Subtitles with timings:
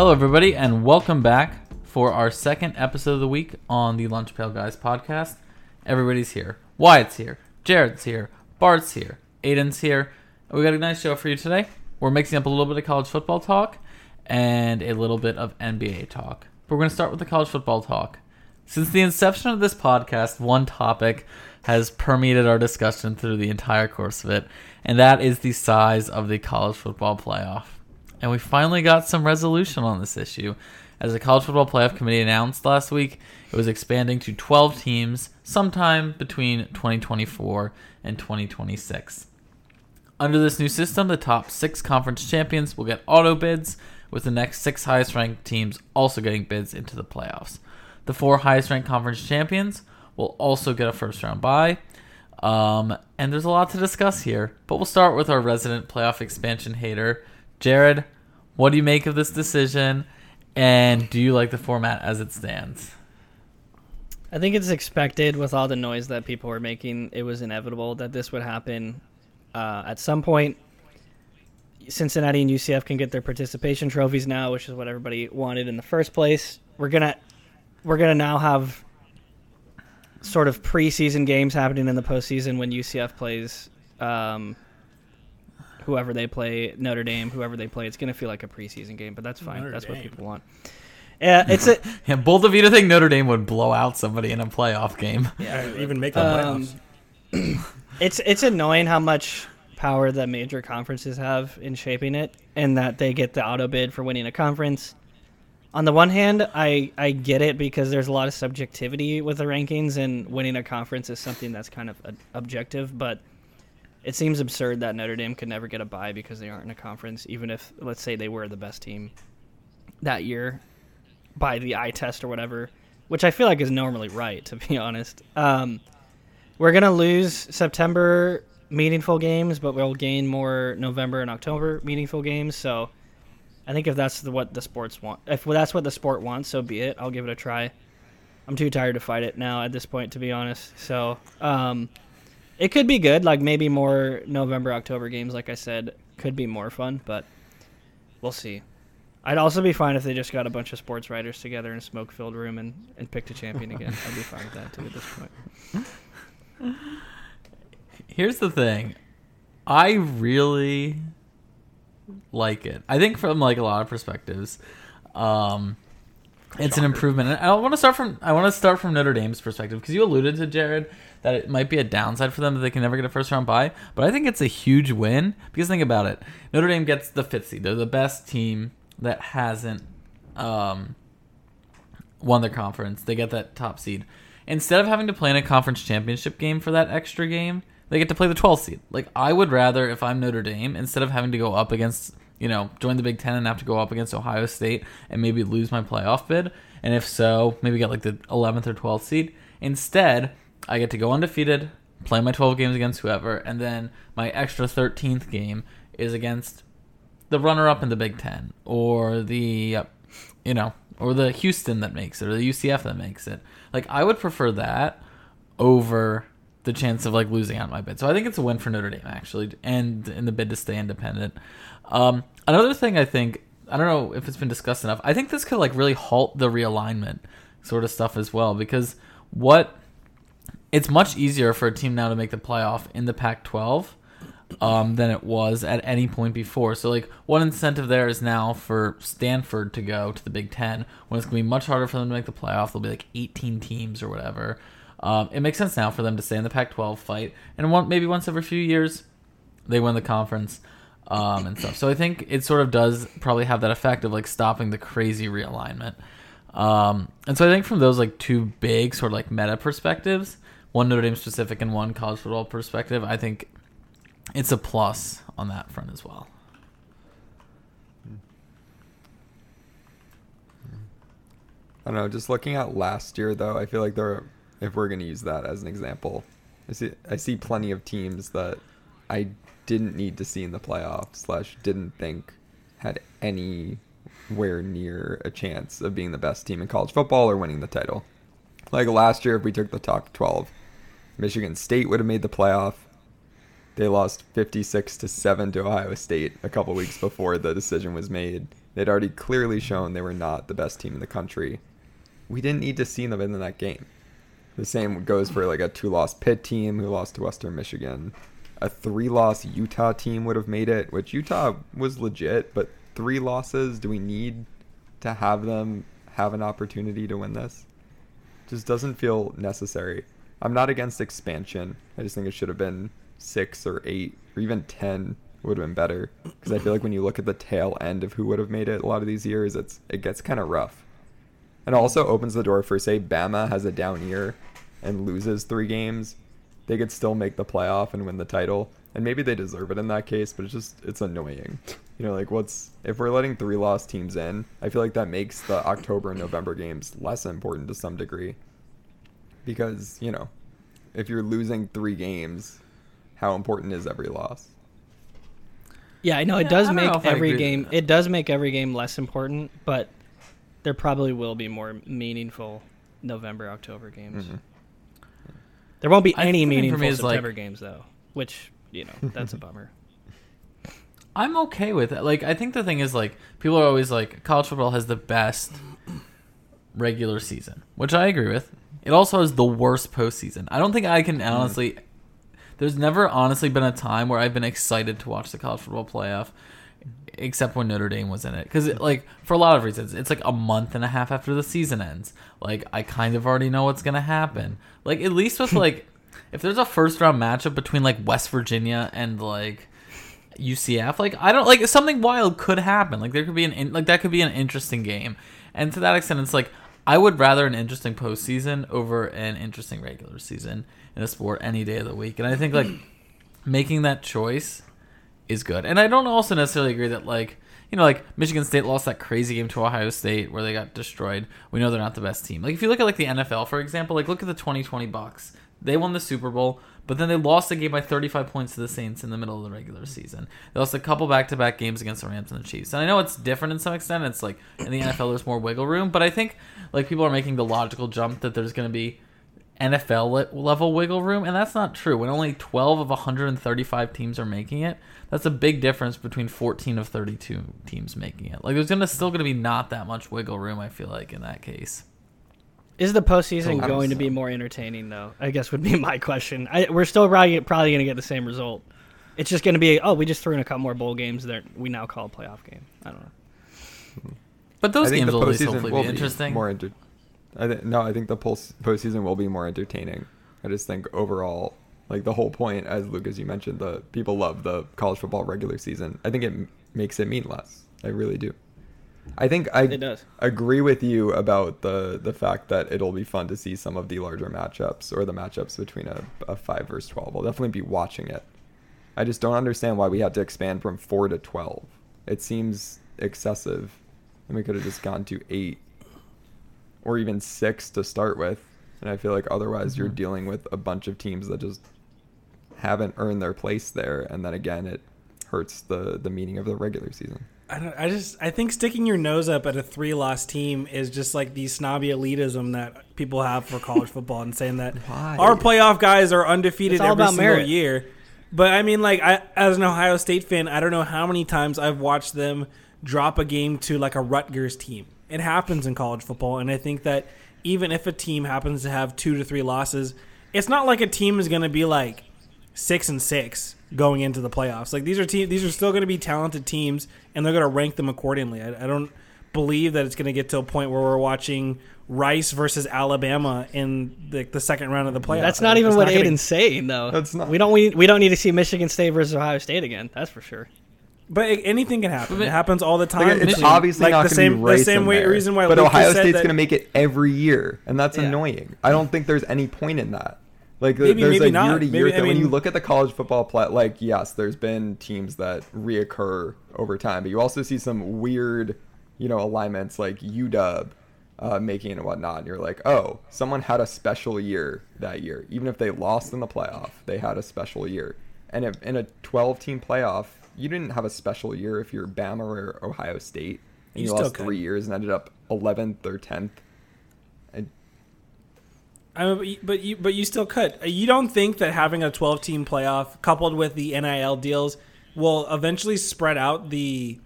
[0.00, 4.34] Hello, everybody, and welcome back for our second episode of the week on the Lunch
[4.34, 5.36] Pail Guys podcast.
[5.84, 6.56] Everybody's here.
[6.78, 7.38] Wyatt's here.
[7.66, 8.30] Jarod's here.
[8.58, 9.18] Bart's here.
[9.44, 10.10] Aidan's here.
[10.50, 11.66] We got a nice show for you today.
[12.00, 13.76] We're mixing up a little bit of college football talk
[14.24, 16.46] and a little bit of NBA talk.
[16.66, 18.20] But we're going to start with the college football talk.
[18.64, 21.26] Since the inception of this podcast, one topic
[21.64, 24.48] has permeated our discussion through the entire course of it,
[24.82, 27.66] and that is the size of the college football playoff
[28.20, 30.54] and we finally got some resolution on this issue.
[31.00, 33.20] As the College Football Playoff Committee announced last week,
[33.50, 37.72] it was expanding to 12 teams sometime between 2024
[38.04, 39.26] and 2026.
[40.18, 43.78] Under this new system, the top six conference champions will get auto bids,
[44.10, 47.58] with the next six highest ranked teams also getting bids into the playoffs.
[48.06, 49.82] The four highest ranked conference champions
[50.16, 51.78] will also get a first round bye.
[52.42, 56.20] Um, and there's a lot to discuss here, but we'll start with our resident playoff
[56.20, 57.24] expansion hater,
[57.60, 58.04] Jarod,
[58.56, 60.06] what do you make of this decision?
[60.56, 62.90] And do you like the format as it stands?
[64.32, 67.10] I think it's expected with all the noise that people were making.
[67.12, 69.00] It was inevitable that this would happen
[69.54, 70.56] uh, at some point.
[71.88, 75.76] Cincinnati and UCF can get their participation trophies now, which is what everybody wanted in
[75.76, 76.60] the first place.
[76.78, 77.16] We're gonna
[77.82, 78.84] we're gonna now have
[80.22, 84.54] sort of preseason games happening in the postseason when UCF plays um,
[85.82, 87.86] whoever they play, Notre Dame, whoever they play.
[87.86, 89.58] It's going to feel like a preseason game, but that's fine.
[89.58, 89.96] Notre that's Dame.
[89.96, 90.42] what people want.
[91.20, 92.16] Yeah, it's a yeah.
[92.16, 95.28] Both of you to think Notre Dame would blow out somebody in a playoff game.
[95.38, 96.66] Yeah, even make the um,
[97.32, 97.64] playoffs.
[98.00, 99.46] it's it's annoying how much
[99.76, 103.92] power the major conferences have in shaping it, and that they get the auto bid
[103.92, 104.94] for winning a conference.
[105.72, 109.36] On the one hand, I I get it because there's a lot of subjectivity with
[109.36, 112.00] the rankings, and winning a conference is something that's kind of
[112.32, 113.20] objective, but
[114.02, 116.70] it seems absurd that Notre Dame could never get a bye because they aren't in
[116.70, 119.10] a conference, even if let's say they were the best team
[120.02, 120.60] that year
[121.36, 122.70] by the eye test or whatever,
[123.08, 125.22] which I feel like is normally right to be honest.
[125.36, 125.80] Um,
[126.58, 132.56] we're gonna lose September meaningful games, but we'll gain more November and October meaningful games.
[132.56, 132.90] So
[133.66, 136.48] I think if that's the, what the sports want, if that's what the sport wants,
[136.48, 136.96] so be it.
[136.98, 137.70] I'll give it a try.
[138.46, 140.78] I'm too tired to fight it now at this point, to be honest.
[140.78, 141.18] So.
[141.40, 141.88] Um,
[142.60, 143.24] it could be good.
[143.24, 147.24] Like maybe more November, October games, like I said, could be more fun, but
[148.20, 148.62] we'll see.
[149.24, 151.78] I'd also be fine if they just got a bunch of sports writers together in
[151.78, 153.94] a smoke filled room and, and picked a champion again.
[154.06, 155.04] I'd be fine with that too at this
[156.62, 156.76] point.
[158.06, 158.94] Here's the thing.
[159.66, 160.96] I really
[162.30, 162.82] like it.
[162.88, 164.58] I think from like a lot of perspectives.
[165.14, 165.76] Um,
[166.58, 167.28] it's an improvement.
[167.28, 169.94] And I want to start from I want to start from Notre Dame's perspective because
[169.94, 170.90] you alluded to Jarod
[171.22, 173.30] that it might be a downside for them that they can never get a first
[173.30, 176.22] round bye, but I think it's a huge win because think about it.
[176.52, 177.62] Notre Dame gets the fifth seed.
[177.62, 179.82] They're the best team that hasn't
[180.36, 180.94] um,
[182.20, 183.02] won their conference.
[183.02, 184.04] They get that top seed.
[184.46, 187.98] Instead of having to play in a conference championship game for that extra game, they
[187.98, 188.80] get to play the 12th seed.
[188.90, 192.14] Like I would rather if I'm Notre Dame instead of having to go up against
[192.40, 195.22] you know, join the Big Ten and have to go up against Ohio State and
[195.22, 196.50] maybe lose my playoff bid?
[196.82, 199.34] And if so, maybe get like the 11th or 12th seed.
[199.60, 200.32] Instead,
[200.68, 201.70] I get to go undefeated,
[202.04, 205.62] play my 12 games against whoever, and then my extra 13th game
[205.98, 206.64] is against
[207.28, 209.78] the runner up in the Big Ten or the,
[210.44, 213.40] you know, or the Houston that makes it or the UCF that makes it.
[213.72, 215.02] Like, I would prefer that
[215.58, 216.24] over
[216.64, 217.98] the chance of like losing out my bid.
[217.98, 220.56] So I think it's a win for Notre Dame actually, and in the bid to
[220.56, 221.34] stay independent.
[221.90, 225.00] Um, another thing I think I don't know if it's been discussed enough.
[225.04, 227.20] I think this could like really halt the realignment
[227.62, 228.96] sort of stuff as well because
[229.30, 229.76] what
[230.72, 233.86] it's much easier for a team now to make the playoff in the Pac-12
[234.60, 236.74] um, than it was at any point before.
[236.74, 240.84] So like one incentive there is now for Stanford to go to the Big Ten
[241.08, 242.72] when it's gonna be much harder for them to make the playoff.
[242.72, 244.58] There'll be like 18 teams or whatever.
[245.00, 247.88] Um, it makes sense now for them to stay in the Pac-12 fight, and one,
[247.88, 249.04] maybe once every few years
[249.66, 250.60] they win the conference
[251.08, 251.76] um, and stuff.
[251.76, 254.78] So I think it sort of does probably have that effect of like stopping the
[254.78, 255.94] crazy realignment.
[256.54, 260.36] Um, and so I think from those like two big sort of like meta perspectives,
[260.72, 263.48] one Notre Dame specific and one college football perspective, I think
[264.34, 266.28] it's a plus on that front as well.
[271.84, 272.08] I don't know.
[272.08, 274.24] Just looking at last year, though, I feel like there, are,
[274.60, 276.22] if we're going to use that as an example,
[276.68, 278.58] I see I see plenty of teams that
[279.08, 279.28] I
[279.70, 282.34] didn't need to see in the playoffs slash didn't think
[282.78, 287.60] had anywhere near a chance of being the best team in college football or winning
[287.60, 288.04] the title.
[288.72, 290.50] Like last year, if we took the top 12,
[291.18, 292.74] Michigan State would have made the playoff.
[293.76, 298.10] They lost 56 to 7 to Ohio State a couple weeks before the decision was
[298.10, 298.48] made.
[298.74, 301.60] They'd already clearly shown they were not the best team in the country.
[302.28, 303.86] We didn't need to see them in that game.
[304.56, 308.12] The same goes for like a two-loss Pitt team who lost to Western Michigan.
[308.60, 313.78] A three-loss Utah team would have made it, which Utah was legit, but three losses,
[313.78, 314.44] do we need
[315.00, 317.64] to have them have an opportunity to win this?
[318.48, 320.04] Just doesn't feel necessary.
[320.42, 321.76] I'm not against expansion.
[321.96, 325.66] I just think it should have been six or eight or even ten would have
[325.66, 328.26] been better because I feel like when you look at the tail end of who
[328.26, 330.84] would have made it a lot of these years, it's it gets kind of rough.
[331.66, 334.34] And also opens the door for say Bama has a down year
[334.82, 336.16] and loses three games,
[336.70, 338.70] they could still make the playoff and win the title.
[338.94, 341.58] And maybe they deserve it in that case, but it's just it's annoying.
[341.98, 345.08] You know, like what's if we're letting three lost teams in, I feel like that
[345.08, 348.36] makes the October and November games less important to some degree.
[349.44, 350.28] Because, you know,
[350.94, 352.60] if you're losing three games,
[353.16, 354.46] how important is every loss?
[356.02, 357.66] Yeah, I know it does I know make every game.
[357.72, 359.88] It does make every game less important, but
[360.62, 362.62] there probably will be more meaningful
[363.02, 364.26] November October games.
[364.26, 364.38] Mhm.
[365.80, 368.94] There won't be any think for me meaningful is, like- games though, which you know
[369.02, 369.70] that's a bummer.
[371.16, 372.02] I'm okay with it.
[372.02, 374.94] Like, I think the thing is, like, people are always like, college football has the
[374.94, 375.52] best
[376.76, 378.54] regular season, which I agree with.
[378.82, 380.46] It also has the worst postseason.
[380.50, 381.32] I don't think I can mm-hmm.
[381.32, 381.78] honestly.
[382.58, 385.86] There's never honestly been a time where I've been excited to watch the college football
[385.86, 386.28] playoff,
[387.18, 388.44] except when Notre Dame was in it.
[388.44, 391.34] Because, like, for a lot of reasons, it's like a month and a half after
[391.34, 392.12] the season ends.
[392.40, 394.58] Like, I kind of already know what's gonna happen.
[394.84, 395.86] Like, at least with like,
[396.32, 399.68] if there's a first round matchup between like West Virginia and like
[400.40, 400.98] UCF.
[400.98, 403.00] Like I don't like something wild could happen.
[403.00, 405.16] Like there could be an in, like that could be an interesting game.
[405.54, 406.50] And to that extent, it's like
[406.86, 410.64] I would rather an interesting postseason over an interesting regular season
[410.96, 412.18] in a sport any day of the week.
[412.18, 412.68] And I think like
[413.44, 414.62] making that choice
[415.30, 415.64] is good.
[415.64, 417.36] And I don't also necessarily agree that like
[417.70, 420.74] you know like Michigan State lost that crazy game to Ohio State where they got
[420.74, 421.26] destroyed.
[421.50, 422.42] We know they're not the best team.
[422.42, 424.86] Like if you look at like the NFL for example, like look at the 2020
[424.86, 425.32] Bucks.
[425.62, 428.60] They won the Super Bowl, but then they lost a game by 35 points to
[428.60, 430.26] the Saints in the middle of the regular season.
[430.54, 432.72] They lost a couple back-to-back games against the Rams and the Chiefs.
[432.72, 434.04] And I know it's different in some extent.
[434.04, 436.38] It's like in the NFL there's more wiggle room, but I think
[436.72, 439.00] like people are making the logical jump that there's going to be
[439.60, 441.98] NFL level wiggle room, and that's not true.
[441.98, 444.78] When only 12 of 135 teams are making it,
[445.10, 448.44] that's a big difference between 14 of 32 teams making it.
[448.44, 450.58] Like there's gonna still gonna be not that much wiggle room.
[450.58, 451.84] I feel like in that case.
[452.78, 455.12] Is the postseason I going to be more entertaining though?
[455.20, 456.48] I guess would be my question.
[456.50, 458.62] I, we're still probably probably going to get the same result.
[459.18, 461.24] It's just going to be oh we just threw in a couple more bowl games
[461.24, 462.64] that we now call a playoff game.
[462.84, 463.10] I don't know.
[464.60, 466.34] But those I games the will at least postseason hopefully will be interesting.
[466.34, 466.72] More enter-
[467.36, 470.06] I th- no, I think the post postseason will be more entertaining.
[470.42, 471.54] I just think overall,
[471.90, 475.24] like the whole point, as Luke, as you mentioned, the people love the college football
[475.24, 475.98] regular season.
[476.04, 477.62] I think it m- makes it mean less.
[477.84, 478.32] I really do.
[479.18, 480.04] I think I It does.
[480.20, 483.88] agree with you about the the fact that it'll be fun to see some of
[483.88, 487.16] the larger matchups or the matchups between a, a five versus twelve.
[487.16, 488.22] I'll definitely be watching it.
[488.96, 491.64] I just don't understand why we had to expand from four to twelve.
[492.06, 493.72] It seems excessive,
[494.28, 495.58] and we could have just gone to eight
[496.84, 498.44] or even six to start with.
[498.80, 499.94] And I feel like otherwise you're Mhm.
[499.94, 501.60] dealing with a bunch of teams that just
[502.60, 504.80] haven't earned their place there, and then again it
[505.26, 507.24] hurts the the meaning of the regular season.
[507.48, 510.68] I, don't, I just I think sticking your nose up at a three loss team
[510.70, 514.76] is just like the snobby elitism that people have for college football and saying that
[514.78, 515.16] Why?
[515.18, 517.48] our playoff guys are undefeated every single merit.
[517.48, 517.86] year.
[518.32, 521.24] But I mean, like I as an Ohio State fan, I don't know how many
[521.24, 522.46] times I've watched them
[522.84, 524.86] drop a game to like a Rutgers team.
[525.08, 527.06] It happens in college football, and I think that
[527.42, 529.94] even if a team happens to have two to three losses,
[530.32, 532.04] it's not like a team is going to be like
[532.60, 534.72] six and six going into the playoffs.
[534.72, 537.42] Like these are te- these are still going to be talented teams, and they're going
[537.42, 538.42] to rank them accordingly.
[538.42, 538.90] I, I don't
[539.32, 543.46] believe that it's going to get to a point where we're watching Rice versus Alabama
[543.52, 545.22] in the, the second round of the playoffs.
[545.22, 546.90] That's not even It's what gonna- Aidan's saying though.
[546.90, 549.64] That's not- We don't we, we don't need to see Michigan State versus Ohio State
[549.64, 549.88] again.
[549.94, 550.48] That's for sure.
[551.08, 552.20] But it- anything can happen.
[552.22, 553.02] It happens all the time.
[553.08, 555.46] Like, it's Michigan- obviously like not the same be Rice the same way, reason why.
[555.48, 558.04] but Lucas Ohio State's going to make it every year, and that's Yeah.
[558.04, 558.56] annoying.
[558.62, 560.18] I don't think there's any point in that.
[560.60, 562.08] Like Maybe- there's maybe a year to year Maybe- I thing.
[562.08, 566.34] when you look at the college football play, like yes, there's been teams that reoccur
[566.54, 568.56] over time, but you also see some weird,
[568.98, 570.68] you know, alignments like UW,
[571.18, 572.18] uh, making and whatnot.
[572.18, 575.26] And you're like, oh, someone had a special year that year.
[575.30, 577.96] Even if they lost in the playoff, they had a special year.
[578.30, 581.86] And if, in a 12 team playoff, you didn't have a special year if you're
[581.86, 583.40] Bama or Ohio State.
[583.74, 584.24] And You you, lost could.
[584.24, 586.30] three years and ended up 11th or 10th.
[588.96, 590.54] I mean, but you- but you still could.
[590.64, 594.56] You don't think that having a 12 team playoff coupled with the NIL deals
[594.94, 596.98] will eventually spread out the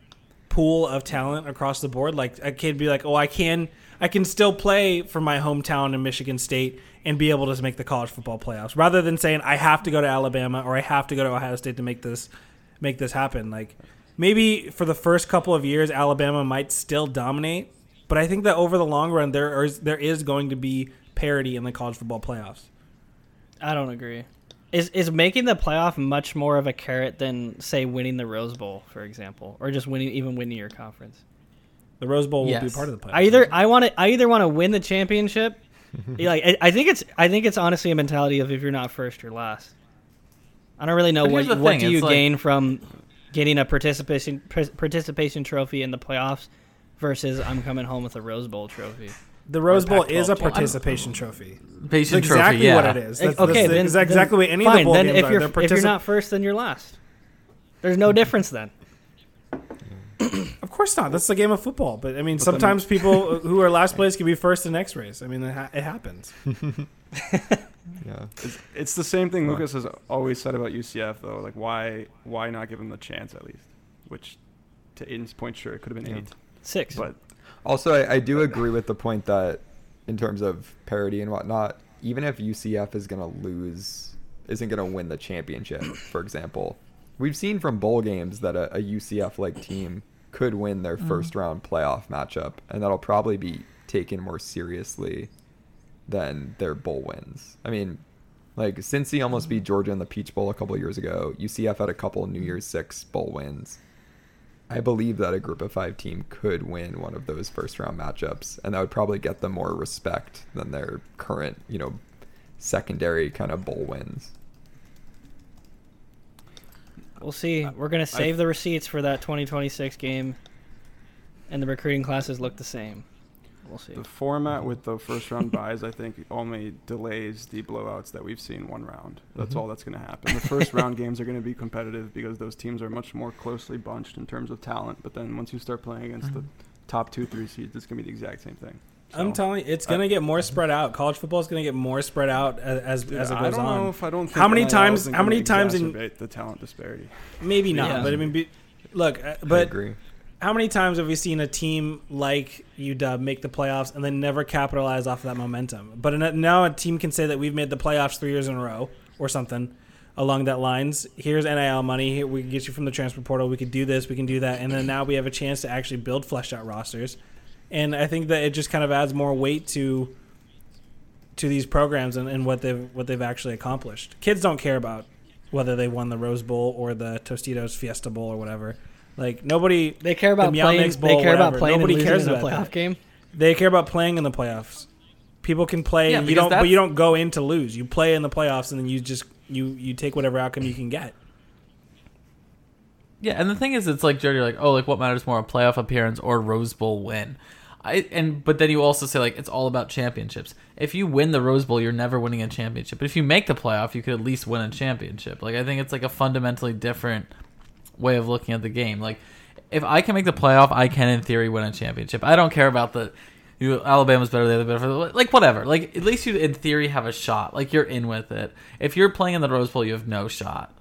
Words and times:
pool 0.49 0.87
of 0.87 1.05
talent 1.05 1.49
across 1.49 1.81
the 1.81 1.88
board? 1.88 2.14
Like 2.14 2.38
a 2.43 2.53
kid 2.53 2.79
be 2.79 2.88
like, 2.88 3.05
"Oh, 3.05 3.14
I 3.14 3.26
can 3.26 3.69
I 4.00 4.09
can 4.09 4.25
still 4.25 4.53
play 4.53 5.03
for 5.03 5.21
my 5.21 5.38
hometown 5.38 5.95
in 5.95 6.03
Michigan 6.03 6.38
State 6.38 6.81
and 7.05 7.17
be 7.19 7.31
able 7.31 7.55
to 7.55 7.62
make 7.62 7.76
the 7.76 7.85
college 7.85 8.11
football 8.11 8.38
playoffs." 8.38 8.76
Rather 8.76 9.03
than 9.03 9.19
saying, 9.19 9.41
"I 9.43 9.57
have 9.57 9.83
to 9.85 9.91
go 9.91 10.00
to 10.00 10.07
Alabama 10.07 10.62
or 10.64 10.76
I 10.76 10.81
have 10.81 11.07
to 11.09 11.17
go 11.17 11.25
to 11.25 11.31
Ohio 11.31 11.57
State 11.57 11.76
to 11.76 11.83
make 11.83 12.03
this 12.03 12.29
make 12.81 12.99
this 12.99 13.12
happen." 13.12 13.50
Like 13.50 13.76
maybe 14.17 14.71
for 14.71 14.85
the 14.87 14.95
first 14.95 15.29
couple 15.29 15.55
of 15.55 15.64
years 15.64 15.91
Alabama 15.91 16.45
might 16.45 16.73
still 16.73 17.07
dominate, 17.07 17.71
but 18.09 18.17
I 18.17 18.26
think 18.26 18.45
that 18.45 18.57
over 18.57 18.79
the 18.79 18.87
long 18.87 19.11
run 19.12 19.33
there 19.33 19.62
is 19.64 19.81
there 19.81 19.99
is 19.99 20.23
going 20.23 20.49
to 20.50 20.57
be 20.57 20.88
parity 21.14 21.56
in 21.56 21.64
the 21.64 21.73
college 21.73 21.97
football 21.97 22.21
playoffs. 22.21 22.62
I 23.61 23.75
don't 23.75 23.90
agree. 23.90 24.25
Is 24.73 24.88
is 24.90 25.11
making 25.11 25.44
the 25.44 25.54
playoff 25.54 25.97
much 25.97 26.35
more 26.35 26.56
of 26.56 26.66
a 26.66 26.73
carrot 26.73 27.18
than 27.18 27.61
say 27.61 27.85
winning 27.85 28.16
the 28.16 28.26
Rose 28.26 28.56
Bowl, 28.56 28.83
for 28.88 29.04
example, 29.04 29.56
or 29.61 29.71
just 29.71 29.87
winning 29.87 30.09
even 30.11 30.35
winning 30.35 30.59
your 30.59 30.68
conference? 30.68 31.16
The 32.00 32.09
Rose 32.09 32.26
Bowl 32.26 32.44
will 32.47 32.61
be 32.61 32.68
part 32.71 32.88
of 32.88 33.00
the 33.00 33.06
playoffs. 33.06 33.14
I 33.14 33.23
either 33.23 33.49
I 33.52 33.66
want 33.66 33.85
to 33.85 34.00
I 34.00 34.09
either 34.11 34.28
want 34.28 34.42
to 34.42 34.49
win 34.49 34.73
the 34.73 34.80
championship. 34.80 35.59
like 36.18 36.42
I, 36.44 36.56
I 36.61 36.71
think 36.73 36.88
it's 36.88 37.04
I 37.16 37.28
think 37.28 37.47
it's 37.47 37.56
honestly 37.56 37.92
a 37.92 37.94
mentality 37.94 38.40
of 38.40 38.50
if 38.50 38.62
you're 38.62 38.73
not 38.73 38.90
first, 38.90 39.23
you're 39.23 39.30
last. 39.33 39.71
I 40.78 40.87
don't 40.87 40.97
really 40.97 41.12
know 41.12 41.25
But 41.26 41.33
what 41.33 41.59
what 41.59 41.71
thing, 41.71 41.80
do 41.80 41.88
you 41.90 41.99
it's 41.99 42.02
like- 42.04 42.11
gain 42.12 42.37
from 42.37 42.80
getting 43.33 43.59
a 43.59 43.64
participation 43.64 44.40
participation 44.76 45.44
trophy 45.44 45.83
in 45.83 45.92
the 45.92 45.99
playoffs 45.99 46.49
versus 46.99 47.38
I'm 47.40 47.62
coming 47.62 47.85
home 47.85 48.02
with 48.02 48.16
a 48.16 48.21
Rose 48.21 48.49
Bowl 48.49 48.66
trophy. 48.66 49.11
The 49.48 49.60
Rose 49.60 49.84
Bowl 49.84 50.04
is 50.04 50.28
a 50.28 50.34
team. 50.34 50.50
participation 50.50 51.12
trophy. 51.12 51.58
That's 51.60 51.90
Patient 51.90 52.24
exactly 52.24 52.64
yeah. 52.64 52.74
what 52.76 52.96
it 52.96 52.96
is. 52.96 53.18
That's, 53.18 53.38
okay, 53.38 53.52
that's, 53.52 53.68
then 53.68 53.86
that's 53.86 53.96
exactly 53.96 54.46
then 54.46 54.48
what 54.48 54.52
any 54.52 54.64
fine, 54.64 54.72
of 54.72 54.78
the 54.78 54.84
bowl 54.84 54.94
then 54.94 55.06
games 55.06 55.18
if 55.18 55.24
are. 55.24 55.30
you're 55.32 55.48
They're 55.48 55.64
if 55.64 55.70
you're 55.70 55.82
not 55.82 56.02
first, 56.02 56.30
then 56.30 56.42
you're 56.42 56.54
last. 56.54 56.96
There's 57.82 57.98
no 57.98 58.12
difference 58.12 58.50
then. 58.50 58.70
Of 60.62 60.70
course 60.70 60.96
not. 60.96 61.12
That's 61.12 61.26
the 61.26 61.34
game 61.34 61.52
of 61.52 61.62
football. 61.62 61.96
But 61.98 62.16
I 62.18 62.22
mean, 62.22 62.38
sometimes 62.38 62.84
people 62.96 63.38
who 63.38 63.60
are 63.60 63.70
last 63.70 63.94
place 63.94 64.16
can 64.16 64.26
be 64.26 64.34
first 64.34 64.66
in 64.66 64.72
the 64.72 64.78
next 64.78 64.96
race. 64.96 65.22
I 65.22 65.26
mean, 65.28 65.42
it, 65.42 65.52
ha- 65.52 65.70
it 65.72 65.82
happens. 65.84 66.32
yeah. 68.04 68.26
It's, 68.42 68.58
it's 68.74 68.94
the 68.94 69.04
same 69.04 69.30
thing 69.30 69.48
Lucas 69.48 69.72
has 69.72 69.86
always 70.08 70.40
said 70.40 70.54
about 70.54 70.72
UCF 70.72 71.20
though. 71.20 71.38
Like 71.40 71.54
why 71.54 72.06
why 72.24 72.50
not 72.50 72.68
give 72.68 72.78
them 72.78 72.88
the 72.88 72.96
chance 72.96 73.34
at 73.34 73.44
least? 73.44 73.64
Which 74.08 74.36
to 74.96 75.12
Aidan's 75.12 75.32
point, 75.32 75.56
sure 75.56 75.74
it 75.74 75.80
could 75.80 75.94
have 75.94 76.02
been 76.02 76.12
Yeah. 76.12 76.22
eight, 76.22 76.28
Six. 76.62 76.96
but 76.96 77.14
Also, 77.64 77.94
I, 77.94 78.14
I 78.14 78.18
do 78.21 78.40
agree 78.42 78.71
with 78.71 78.87
the 78.87 78.94
point 78.94 79.25
that 79.26 79.61
in 80.06 80.16
terms 80.16 80.42
of 80.42 80.73
parity 80.87 81.21
and 81.21 81.30
whatnot, 81.30 81.80
even 82.02 82.25
if 82.25 82.37
UCF 82.37 82.94
is 82.94 83.06
going 83.06 83.21
to 83.21 83.38
lose, 83.47 84.16
isn't 84.49 84.68
going 84.68 84.78
to 84.78 84.94
win 84.94 85.09
the 85.09 85.16
championship, 85.16 85.83
for 86.11 86.21
example, 86.21 86.76
we've 87.18 87.37
seen 87.37 87.59
from 87.59 87.78
bowl 87.78 88.02
games 88.02 88.40
that 88.40 88.56
a, 88.56 88.75
a 88.76 88.83
UCF 88.83 89.38
like 89.38 89.62
team 89.62 90.02
could 90.30 90.54
win 90.54 90.83
their 90.83 90.97
mm-hmm. 90.97 91.09
first 91.09 91.35
round 91.35 91.62
playoff 91.62 92.09
matchup, 92.09 92.54
and 92.68 92.83
that'll 92.83 92.99
probably 92.99 93.37
be 93.37 93.64
taken 93.87 94.21
more 94.21 94.38
seriously 94.38 95.28
than 96.09 96.54
their 96.59 96.75
bowl 96.75 97.02
wins. 97.02 97.56
I 97.64 97.71
mean, 97.71 97.99
like 98.56 98.76
Cincy 98.76 99.23
almost 99.23 99.49
beat 99.49 99.59
mm-hmm. 99.59 99.64
Georgia 99.64 99.92
in 99.92 99.99
the 99.99 100.06
Peach 100.06 100.35
Bowl 100.35 100.50
a 100.50 100.54
couple 100.54 100.76
years 100.76 100.99
ago. 100.99 101.35
UCF 101.38 101.78
had 101.78 101.88
a 101.88 101.94
couple 101.94 102.26
New 102.26 102.38
mm-hmm. 102.38 102.47
Year's 102.47 102.66
Six 102.66 103.04
bowl 103.04 103.30
wins. 103.33 103.78
I 104.71 104.80
believe 104.80 105.18
that 105.18 105.35
a 105.35 105.40
group 105.40 105.61
of 105.61 105.73
five 105.73 105.97
team 105.97 106.25
could 106.30 106.62
win 106.62 107.00
one 107.00 107.14
of 107.14 107.26
those 107.26 107.49
first 107.49 107.78
round 107.78 107.99
matchups, 107.99 108.59
and 108.64 108.75
that 108.75 108.80
would 108.80 108.90
probably 108.90 109.18
get 109.18 109.40
them 109.40 109.52
more 109.52 109.75
respect 109.75 110.47
than 110.54 110.71
their 110.71 111.00
current, 111.16 111.61
you 111.68 111.78
know, 111.78 111.99
secondary 112.59 113.30
kind 113.30 113.50
of 113.50 113.64
bowl 113.64 113.85
wins. 113.87 114.33
We'll 117.21 117.33
see. 117.33 117.66
We're 117.66 117.88
gonna 117.88 118.06
save 118.06 118.37
the 118.37 118.47
receipts 118.47 118.87
for 118.87 119.02
that 119.02 119.21
2026 119.23 119.97
game, 119.97 120.37
and 121.50 121.62
the 121.62 121.66
recruiting 121.66 122.02
classes 122.02 122.40
look 122.40 122.56
the 122.56 122.64
same. 122.64 123.04
We'll 123.68 123.78
see. 123.78 123.94
the 123.94 124.04
format 124.04 124.64
with 124.64 124.85
the 124.85 124.99
first 124.99 125.30
round 125.30 125.50
byes, 125.52 125.83
I 125.83 125.90
think, 125.90 126.25
only 126.30 126.75
delays 126.87 127.47
the 127.47 127.62
blowouts 127.62 128.12
that 128.12 128.23
we've 128.25 128.40
seen 128.40 128.68
one 128.68 128.85
round. 128.85 129.21
That's 129.35 129.54
Mhm. 129.54 129.59
all 129.61 129.66
that's 129.68 129.83
going 129.85 129.99
to 129.99 130.04
happen. 130.04 130.35
The 130.35 130.40
first 130.40 130.73
round 130.75 130.97
games 130.97 131.21
are 131.21 131.25
going 131.25 131.37
to 131.38 131.42
be 131.44 131.54
competitive 131.54 132.12
because 132.14 132.38
those 132.38 132.54
teams 132.54 132.83
are 132.83 132.90
much 132.90 133.14
more 133.14 133.33
closely 133.33 133.76
bunched 133.78 134.16
in 134.16 134.26
terms 134.26 134.50
of 134.50 134.61
talent. 134.61 134.99
But 135.02 135.14
then 135.14 135.37
once 135.37 135.52
you 135.52 135.59
start 135.59 135.83
playing 135.83 136.04
against 136.04 136.33
the 136.35 136.40
Mhm. 136.40 136.47
top 136.88 137.11
two, 137.11 137.26
three 137.26 137.47
seeds, 137.47 137.75
it's 137.75 137.87
going 137.87 137.97
to 137.99 138.04
be 138.04 138.11
the 138.11 138.14
exact 138.14 138.42
same 138.42 138.54
thing. 138.56 138.78
I'm 139.16 139.33
telling 139.33 139.64
you, 139.64 139.73
it's 139.73 139.87
going 139.87 140.00
to 140.00 140.09
get 140.09 140.23
more 140.23 140.42
spread 140.42 140.71
out. 140.71 140.92
College 140.92 141.16
football 141.18 141.38
is 141.38 141.47
going 141.47 141.61
to 141.62 141.64
get 141.64 141.75
more 141.75 142.02
spread 142.02 142.28
out 142.28 142.59
as 142.59 142.80
as, 142.83 143.04
dude, 143.04 143.18
as 143.18 143.30
it 143.30 143.35
I 143.37 143.42
goes 143.44 143.54
don't 143.56 143.64
on. 143.66 143.83
know 143.85 143.88
if 143.90 144.02
I 144.02 144.11
don't. 144.11 144.26
Think 144.26 144.37
How 144.38 144.49
many 144.49 144.62
NIL 144.62 144.71
times- 144.71 145.06
how 145.09 145.23
many 145.23 145.42
times 145.42 145.75
in- 145.75 145.92
exacerbate 145.92 146.16
the 146.18 146.26
talent 146.26 146.61
disparity? 146.61 147.09
Maybe 147.40 147.73
not, 147.73 147.88
Yeah. 147.90 148.02
but 148.02 148.12
I 148.12 148.16
mean, 148.16 148.33
be, 148.33 148.49
look, 148.92 149.23
uh, 149.25 149.37
I 149.40 149.47
but 149.47 149.68
agree. 149.68 149.94
How 150.44 150.52
many 150.52 150.68
times 150.68 150.98
have 150.98 151.06
we 151.06 151.14
seen 151.14 151.40
a 151.40 151.46
team 151.46 152.02
like 152.10 152.66
UW 152.78 153.18
make 153.18 153.40
the 153.40 153.48
playoffs 153.48 153.94
and 153.94 154.04
then 154.04 154.20
never 154.20 154.44
capitalize 154.44 155.06
off 155.06 155.20
of 155.20 155.30
that 155.30 155.38
momentum? 155.38 155.94
But 155.96 156.34
now 156.34 156.66
a 156.66 156.70
team 156.70 156.98
can 156.98 157.12
say 157.12 157.24
that 157.24 157.38
we've 157.38 157.54
made 157.54 157.70
the 157.70 157.78
playoffs 157.78 158.18
three 158.18 158.32
years 158.32 158.46
in 158.46 158.54
a 158.54 158.62
row 158.62 158.90
or 159.18 159.30
something 159.30 159.74
along 160.18 160.44
that 160.44 160.60
lines. 160.60 161.06
Here's 161.16 161.46
NIL 161.46 161.82
money. 161.82 162.14
Here, 162.14 162.26
we 162.26 162.42
can 162.42 162.50
get 162.50 162.66
you 162.66 162.74
from 162.74 162.84
the 162.84 162.90
transfer 162.90 163.22
portal. 163.22 163.48
We 163.48 163.56
could 163.56 163.70
do 163.70 163.86
this. 163.86 164.10
We 164.10 164.16
can 164.16 164.26
do 164.26 164.40
that. 164.40 164.60
And 164.60 164.70
then 164.70 164.84
now 164.84 165.04
we 165.04 165.14
have 165.14 165.24
a 165.24 165.30
chance 165.30 165.62
to 165.62 165.70
actually 165.70 165.96
build 165.96 166.26
fleshed 166.26 166.52
out 166.52 166.66
rosters. 166.66 167.16
And 167.70 167.96
I 167.96 168.06
think 168.06 168.28
that 168.28 168.44
it 168.44 168.50
just 168.50 168.68
kind 168.68 168.84
of 168.84 168.92
adds 168.92 169.14
more 169.14 169.32
weight 169.32 169.66
to 169.68 170.14
to 171.36 171.48
these 171.48 171.64
programs 171.64 172.18
and, 172.18 172.28
and 172.28 172.44
what 172.44 172.60
they've 172.60 172.90
what 172.92 173.06
they've 173.06 173.22
actually 173.22 173.54
accomplished. 173.54 174.20
Kids 174.20 174.42
don't 174.42 174.58
care 174.58 174.76
about 174.76 175.06
whether 175.50 175.74
they 175.74 175.88
won 175.88 176.10
the 176.10 176.18
Rose 176.18 176.42
Bowl 176.42 176.74
or 176.76 176.92
the 176.92 177.18
Tostitos 177.24 177.74
Fiesta 177.74 178.10
Bowl 178.10 178.28
or 178.28 178.36
whatever. 178.36 178.76
Like 179.16 179.44
nobody 179.44 179.90
They 180.00 180.14
care 180.14 180.33
about 180.33 180.52
the 180.52 180.61
playing. 180.61 180.78
Meow 180.78 180.85
Mix 180.85 180.97
They 180.97 181.09
Bowl, 181.09 181.23
care 181.23 181.35
about 181.35 181.54
playing. 181.56 181.78
Nobody 181.78 181.94
and 181.94 182.02
losing 182.02 182.09
cares 182.12 182.26
in 182.26 182.33
a 182.33 182.38
about 182.38 182.44
playoff 182.44 182.64
that. 182.64 182.73
game. 182.73 182.97
They 183.33 183.54
care 183.54 183.68
about 183.68 183.87
playing 183.87 184.18
in 184.18 184.25
the 184.25 184.30
playoffs. 184.30 184.87
People 185.42 185.66
can 185.66 185.83
play. 185.83 186.12
Yeah, 186.12 186.21
you 186.21 186.35
don't, 186.35 186.50
but 186.50 186.68
you 186.68 186.76
don't 186.76 186.94
go 186.94 187.14
in 187.14 187.30
to 187.33 187.40
lose. 187.40 187.76
You 187.76 187.85
play 187.85 188.14
in 188.14 188.23
the 188.23 188.30
playoffs, 188.30 188.71
and 188.71 188.80
then 188.80 188.88
you 188.88 189.00
just 189.00 189.25
you 189.49 189.66
you 189.66 189.92
take 189.94 190.16
whatever 190.16 190.38
outcome 190.38 190.62
you 190.64 190.75
can 190.75 190.88
get. 190.88 191.14
Yeah, 193.21 193.35
and 193.40 193.49
the 193.49 193.54
thing 193.54 193.73
is, 193.73 193.87
it's 193.87 194.02
like 194.02 194.18
Jody, 194.18 194.40
like, 194.40 194.56
oh, 194.59 194.73
like 194.73 194.87
what 194.87 194.99
matters 194.99 195.26
more, 195.26 195.38
a 195.38 195.42
playoff 195.42 195.76
appearance 195.76 196.18
or 196.18 196.40
Rose 196.40 196.73
Bowl 196.75 197.02
win? 197.02 197.37
I 197.83 198.06
and 198.11 198.42
but 198.42 198.59
then 198.59 198.71
you 198.71 198.83
also 198.83 199.04
say 199.06 199.18
like 199.18 199.38
it's 199.38 199.49
all 199.49 199.66
about 199.66 199.90
championships. 199.90 200.54
If 200.76 200.94
you 200.94 201.06
win 201.06 201.33
the 201.33 201.42
Rose 201.42 201.64
Bowl, 201.66 201.80
you're 201.80 201.92
never 201.92 202.18
winning 202.18 202.40
a 202.40 202.49
championship. 202.49 202.99
But 202.99 203.04
if 203.04 203.16
you 203.16 203.23
make 203.23 203.47
the 203.47 203.54
playoff, 203.54 203.94
you 203.94 204.02
could 204.02 204.14
at 204.14 204.21
least 204.21 204.47
win 204.47 204.62
a 204.62 204.71
championship. 204.71 205.42
Like 205.42 205.54
I 205.54 205.64
think 205.64 205.80
it's 205.80 205.92
like 205.92 206.02
a 206.02 206.09
fundamentally 206.09 206.73
different 206.73 207.26
way 207.98 208.16
of 208.16 208.28
looking 208.28 208.54
at 208.54 208.62
the 208.62 208.68
game. 208.68 209.00
Like 209.00 209.18
if 209.70 209.84
I 209.84 210.00
can 210.00 210.14
make 210.14 210.24
the 210.24 210.32
playoff, 210.32 210.70
I 210.72 210.88
can 210.88 211.08
in 211.08 211.22
theory 211.22 211.48
win 211.48 211.64
a 211.64 211.72
championship. 211.72 212.24
I 212.24 212.36
don't 212.36 212.52
care 212.52 212.68
about 212.68 212.92
the 212.92 213.12
you 213.58 213.82
Alabama's 213.82 214.30
better, 214.30 214.46
they're 214.46 214.64
better, 214.64 214.88
like 214.88 215.32
whatever. 215.32 215.64
Like 215.64 215.96
at 215.96 216.02
least 216.02 216.26
you 216.26 216.36
in 216.36 216.54
theory 216.54 216.88
have 216.88 217.06
a 217.06 217.12
shot. 217.12 217.54
Like 217.54 217.72
you're 217.72 217.84
in 217.84 218.08
with 218.08 218.32
it. 218.32 218.52
If 218.80 218.96
you're 218.96 219.10
playing 219.10 219.36
in 219.36 219.40
the 219.40 219.48
Rose 219.48 219.70
Bowl, 219.70 219.84
you 219.84 219.92
have 219.92 220.08
no 220.08 220.28
shot. 220.28 220.72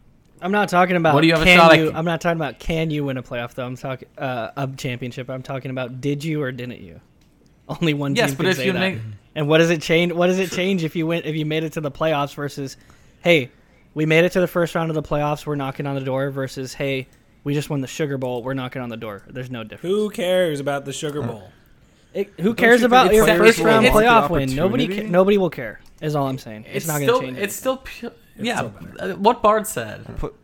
I'm 0.42 0.52
not 0.52 0.68
talking 0.68 0.98
about. 0.98 1.14
What 1.14 1.22
do 1.22 1.28
you 1.28 1.34
have 1.34 1.42
a 1.42 1.46
shot 1.46 1.74
at? 1.74 1.96
I'm 1.96 2.04
not 2.04 2.20
talking 2.20 2.38
about 2.38 2.60
can 2.60 2.90
you 2.92 3.06
win 3.06 3.18
a 3.18 3.24
playoff 3.24 3.54
though. 3.54 3.66
I'm 3.66 3.78
talking 3.78 4.10
uh, 4.18 4.52
a 4.58 4.68
championship. 4.68 5.30
I'm 5.30 5.44
talking 5.44 5.72
about 5.72 6.02
did 6.02 6.24
you 6.24 6.42
or 6.42 6.52
didn't 6.52 6.82
you? 6.82 7.00
Only 7.70 7.94
one 7.94 8.16
Yes, 8.16 8.32
team 8.32 8.38
but 8.38 8.46
if 8.48 8.58
say 8.58 8.66
you 8.66 8.74
that. 8.74 8.80
make 8.80 9.00
And 9.36 9.48
what 9.48 9.60
does 9.60 9.70
it 9.70 9.82
change? 9.82 10.12
What 10.12 10.28
does 10.28 10.40
it 10.40 10.52
change 10.52 10.84
if 10.84 10.96
you 10.96 11.08
went 11.08 11.26
if 11.26 11.36
you 11.36 11.46
made 11.46 11.64
it 11.64 11.74
to 11.74 11.82
the 11.82 11.92
playoffs 11.92 12.36
versus, 12.36 12.76
hey, 13.22 13.52
we 13.94 14.06
made 14.06 14.26
it 14.26 14.32
to 14.34 14.40
the 14.40 14.48
first 14.48 14.76
round 14.76 14.90
of 14.90 14.96
the 14.96 15.04
playoffs. 15.04 15.46
We're 15.46 15.56
knocking 15.56 15.86
on 15.88 15.96
the 15.96 16.02
door. 16.02 16.30
Versus, 16.30 16.74
hey, 16.74 17.08
we 17.44 17.54
just 17.54 17.70
won 17.70 17.82
the 17.82 17.88
Sugar 17.88 18.18
Bowl. 18.18 18.44
We're 18.44 18.54
knocking 18.54 18.82
on 18.82 18.90
the 18.90 18.98
door. 18.98 19.24
There's 19.28 19.52
no 19.52 19.64
difference. 19.64 19.94
Who 19.94 20.10
cares 20.10 20.60
about 20.60 20.86
the 20.86 20.94
Sugar 20.94 21.22
Bowl? 21.22 21.50
It- 22.14 22.34
who 22.40 22.54
cares 22.54 22.82
you 22.82 22.86
about 22.88 23.14
your 23.14 23.26
first 23.26 23.60
round 23.60 23.86
playoff 23.88 24.30
win? 24.30 24.54
Nobody, 24.56 24.88
ca- 24.88 25.08
nobody 25.08 25.38
will 25.38 25.50
care. 25.50 25.80
Is 26.02 26.16
all 26.16 26.28
I'm 26.28 26.38
saying. 26.38 26.66
It's, 26.68 26.86
it's, 26.86 26.88
not 26.88 27.00
going 27.00 27.20
to 27.22 27.26
change. 27.28 27.38
it's 27.40 27.56
still 27.56 27.78
pu- 27.78 28.12
yeah. 28.38 28.58
still 28.58 28.74
uh, 29.00 29.14
what 29.14 29.42
Bart 29.42 29.66
said. 29.68 30.06
Put, 30.18 30.36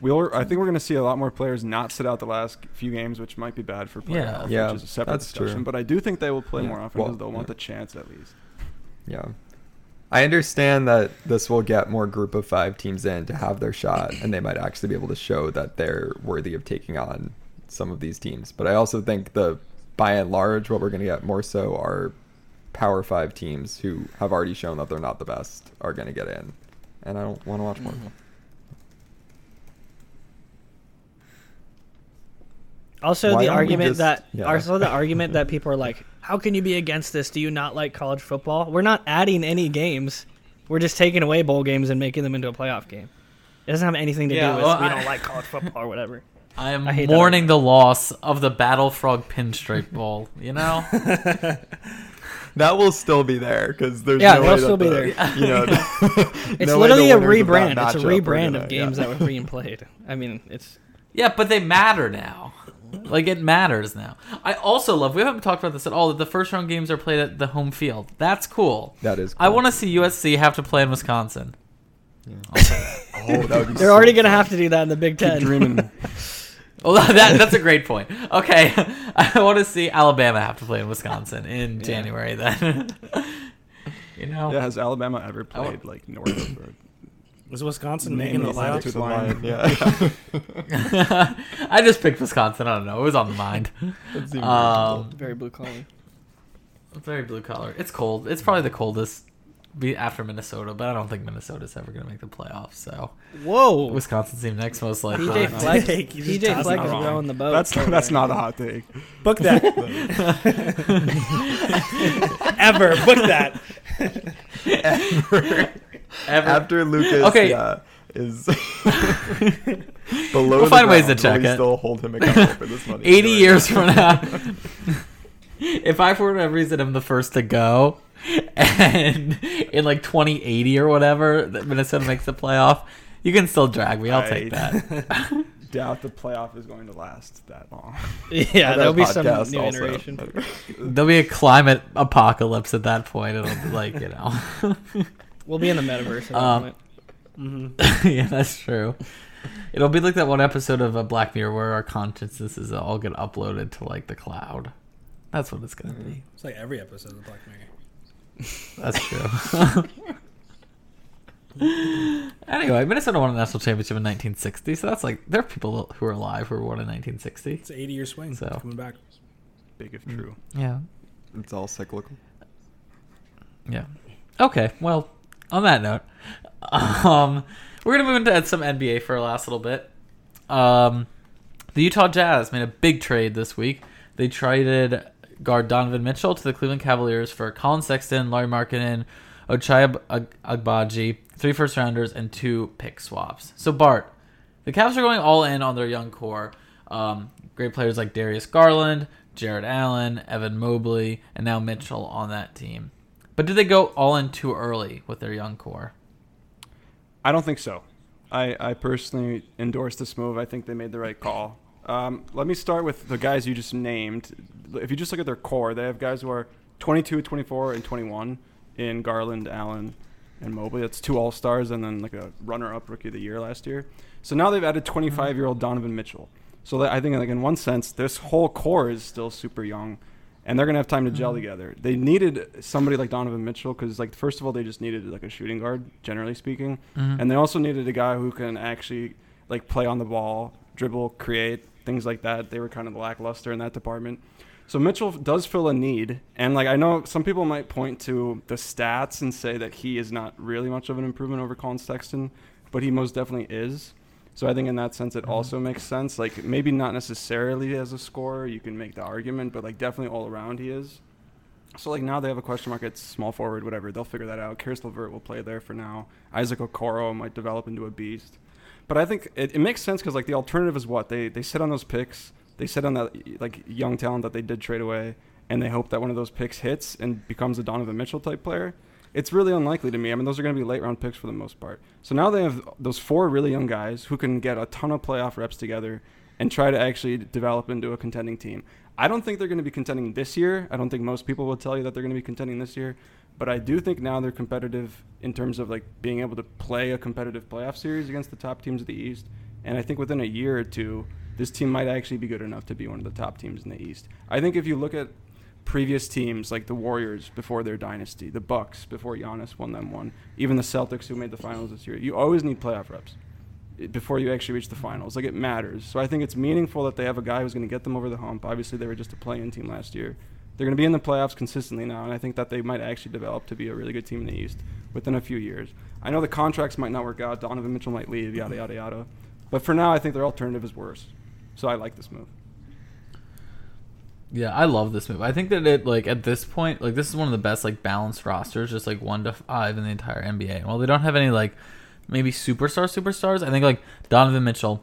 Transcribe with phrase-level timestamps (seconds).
[0.00, 2.26] we'll, I think we're going to see a lot more players not sit out the
[2.26, 4.46] last few games, which might be bad for player Yeah.
[4.48, 5.56] Yeah, which is a separate that's discussion.
[5.56, 5.64] true.
[5.64, 6.68] But I do think they will play Yeah.
[6.68, 8.34] more often Well, because they'll want the chance at least.
[9.06, 9.26] Yeah.
[10.12, 13.72] I understand that this will get more group of five teams in to have their
[13.72, 17.32] shot, and they might actually be able to show that they're worthy of taking on
[17.68, 18.52] some of these teams.
[18.52, 19.58] But I also think the
[19.96, 22.12] by and large, what we're going to get more so are
[22.72, 26.12] Power Five teams who have already shown that they're not the best are going to
[26.12, 26.52] get in,
[27.02, 27.92] and I don't want to watch more.
[27.92, 28.12] of them.
[33.02, 34.44] Also, Why the argument just- that yeah.
[34.44, 37.30] also the argument that people are like, "How can you be against this?
[37.30, 40.26] Do you not like college football?" We're not adding any games.
[40.68, 43.08] We're just taking away bowl games and making them into a playoff game.
[43.66, 45.82] It doesn't have anything to Yeah, do with well, we I- don't like college football
[45.82, 46.22] or whatever.
[46.56, 50.28] I am I mourning the loss of the Battle Frog Pinstripe Bowl.
[50.40, 50.84] You know,
[52.56, 54.94] That will still be there because there's Yeah, no they'll way still that be the-
[54.94, 55.36] there.
[55.36, 55.64] You know,
[56.60, 57.86] It's no literally a winners of that rebrand.
[57.86, 59.06] It's a rebrand of games yeah.
[59.08, 59.84] that were being played.
[60.06, 60.78] I mean, it's
[61.12, 62.54] yeah, but they matter now.
[63.04, 64.16] Like it matters now.
[64.44, 65.14] I also love.
[65.14, 66.08] We haven't talked about this at all.
[66.08, 68.10] That the first round games are played at the home field.
[68.18, 68.96] That's cool.
[69.02, 69.34] That is.
[69.38, 71.54] I want to see USC have to play in Wisconsin.
[72.26, 75.18] Oh, that would be they're so already gonna have to do that in the Big
[75.18, 75.40] Keep Ten.
[75.42, 75.76] dreaming.
[75.76, 75.88] Well,
[76.98, 78.10] oh, that that's a great point.
[78.32, 78.72] Okay,
[79.16, 82.34] I want to see Alabama have to play in Wisconsin in January.
[82.34, 82.88] Then,
[84.16, 86.72] you know, Yeah, has Alabama ever played like north of or
[87.54, 88.82] Was Wisconsin Name making the playoffs?
[88.82, 89.44] To the Lion, line.
[89.44, 91.34] Yeah.
[91.70, 92.66] I just picked Wisconsin.
[92.66, 92.98] I don't know.
[92.98, 93.70] It was on the mind.
[94.42, 95.86] Um, Very blue collar.
[96.96, 97.72] very blue collar.
[97.78, 98.26] It's cold.
[98.26, 99.26] It's probably the coldest
[99.78, 102.74] be after Minnesota, but I don't think Minnesota's ever going to make the playoffs.
[102.74, 103.10] So
[103.44, 103.86] Whoa.
[103.86, 105.26] Wisconsin seemed next most likely.
[105.26, 105.84] PJ Nah, Fleck.
[105.84, 107.04] Take, you PJ Fleck it is wrong.
[107.04, 107.52] rowing the boat.
[107.52, 108.84] that's over that's not a hot take.
[109.22, 109.62] Book that.
[112.58, 113.60] Ever book that.
[114.66, 115.72] Ever.
[116.28, 116.48] Ever.
[116.48, 117.50] After Lucas, Okay.
[117.50, 117.80] yeah,
[118.14, 118.46] is
[120.32, 120.48] below.
[120.58, 121.54] We'll the find ways to check we it.
[121.54, 123.04] Still hold him accountable for this money.
[123.06, 123.38] 80 Sure.
[123.38, 124.22] years from now,
[125.58, 127.98] if I for whatever reason am the first to go,
[128.56, 129.38] and
[129.72, 132.82] in like 2080 or whatever, Minnesota makes the playoff,
[133.22, 134.10] you can still drag me.
[134.10, 135.44] I'll take that.
[135.70, 137.96] Doubt the playoff is going to last that long.
[138.30, 139.84] Yeah, there'll be some podcast new also.
[139.84, 140.16] iteration.
[140.78, 143.36] There'll be a climate apocalypse at that point.
[143.36, 144.76] It'll be like, you know.
[145.46, 146.76] We'll be in the metaverse at that Um, point.
[147.38, 148.08] Mm-hmm.
[148.08, 148.94] yeah, that's true.
[149.72, 153.12] It'll be like that one episode of a Black Mirror where our consciousnesses all get
[153.14, 154.72] uploaded to like the cloud.
[155.32, 156.22] That's what it's gonna be.
[156.34, 157.60] It's like every episode of Black Mirror.
[158.78, 159.84] That's true.
[162.48, 166.06] anyway, Minnesota won a national championship in 1960, so that's like there are people who
[166.06, 167.52] are alive who were born in 1960.
[167.54, 168.34] It's an 80 year swing.
[168.34, 168.58] So.
[168.60, 168.94] coming back.
[169.78, 170.36] Big if true.
[170.56, 170.78] Yeah,
[171.38, 172.16] It's all cyclical.
[173.68, 173.84] yeah.
[174.40, 175.08] Okay, well,
[175.54, 176.02] on that note,
[176.72, 177.44] um,
[177.84, 179.88] we're gonna move into some NBA for a last little bit.
[180.48, 181.06] Um,
[181.74, 183.82] the Utah Jazz made a big trade this week.
[184.16, 185.04] They traded
[185.42, 189.04] guard Donovan Mitchell to the Cleveland Cavaliers for Collin Sexton, Lauri Markkanen,
[189.48, 193.52] Ochai Ag- Agbaji, three first rounders, and two pick swaps.
[193.56, 194.12] So Bart,
[194.64, 196.52] the Cavs are going all in on their young core.
[196.88, 202.54] Um, great players like Darius Garland, Jarrett Allen, Evan Mobley, and now Mitchell on that
[202.54, 202.90] team.
[203.36, 205.92] But did they go all in too early with their young core?
[207.24, 207.82] I don't think so.
[208.30, 210.38] I, I personally endorse this move.
[210.38, 211.58] I think they made the right call.
[211.86, 214.32] Um, let me start with the guys you just named.
[214.74, 216.48] If you just look at their core, they have guys who are
[216.80, 218.38] 22, 24, and 21
[218.76, 219.94] in Garland, Allen,
[220.40, 220.80] and Mobley.
[220.80, 223.86] That's two All Stars and then like a runner-up Rookie of the Year last year.
[224.22, 226.28] So now they've added 25-year-old Donovan Mitchell.
[226.64, 229.98] So I think like in one sense, this whole core is still super young,
[230.46, 231.74] and they're gonna have time to gel together.
[231.80, 235.22] They needed somebody like Donovan Mitchell because like first of all, they just needed like
[235.22, 237.20] a shooting guard, generally speaking, Mhm.
[237.20, 239.14] and they also needed a guy who can actually
[239.48, 242.50] like play on the ball, dribble, create things like that.
[242.50, 244.20] They were kind of lackluster in that department.
[244.66, 248.40] So Mitchell does fill a need, and like I know some people might point to
[248.46, 251.76] the stats and say that he is not really much of an improvement over Collin
[251.78, 252.30] Sexton,
[252.70, 253.92] but he most definitely is.
[254.34, 255.32] So I think in that sense it mm-hmm.
[255.32, 256.18] also makes sense.
[256.18, 260.14] Like maybe not necessarily as a scorer, you can make the argument, but like definitely
[260.14, 261.00] all around he is.
[261.76, 263.90] So like now they have a question mark at small forward, whatever.
[263.90, 264.58] They'll figure that out.
[264.58, 266.06] Caris LeVert will play there for now.
[266.32, 268.38] Isaac Okoro might develop into a beast.
[268.86, 271.42] But I think it, it makes sense because like the alternative is what they they
[271.42, 272.32] sit on those picks.
[272.56, 275.16] They sit on that like young talent that they did trade away,
[275.48, 278.42] and they hope that one of those picks hits and becomes a Donovan Mitchell type
[278.42, 278.74] player.
[279.14, 280.10] It's really unlikely to me.
[280.10, 281.80] I mean, those are going to be late round picks for the most part.
[282.02, 285.02] So now they have those four really young guys who can get a ton of
[285.02, 286.02] playoff reps together
[286.38, 288.64] and try to actually develop into a contending team.
[288.98, 290.68] I don't think they're going to be contending this year.
[290.70, 292.76] I don't think most people will tell you that they're going to be contending this
[292.76, 292.96] year.
[293.38, 296.92] But I do think now they're competitive in terms of like being able to play
[296.92, 299.28] a competitive playoff series against the top teams of the East.
[299.64, 302.66] And I think within a year or two, this team might actually be good enough
[302.66, 304.08] to be one of the top teams in the East.
[304.28, 305.08] I think if you look at
[305.64, 310.12] previous teams like the Warriors before their dynasty, the Bucks before Giannis won them one,
[310.36, 313.14] even the Celtics who made the finals this year, you always need playoff reps
[313.90, 315.16] before you actually reach the finals.
[315.16, 315.84] Like it matters.
[315.84, 317.96] So I think it's meaningful that they have a guy who's going to get them
[317.96, 318.44] over the hump.
[318.44, 320.16] Obviously, they were just a play-in team last year,
[320.56, 322.80] They're going to be in the playoffs consistently now, and I think that they might
[322.80, 324.58] actually develop to be a really good team in the East
[324.92, 325.70] within a few years.
[326.00, 327.40] I know the contracts might not work out.
[327.40, 329.06] Donovan Mitchell might leave, yada yada yada.
[329.50, 331.06] But for now, I think their alternative is worse.
[331.56, 332.28] So I like this move.
[334.32, 335.22] Yeah, I love this move.
[335.22, 337.64] I think that it like at this point, like this is one of the best
[337.64, 340.64] like balanced rosters, just like one to five in the entire NBA.
[340.64, 341.54] While they don't have any like
[342.08, 344.82] maybe superstar superstars, I think like Donovan Mitchell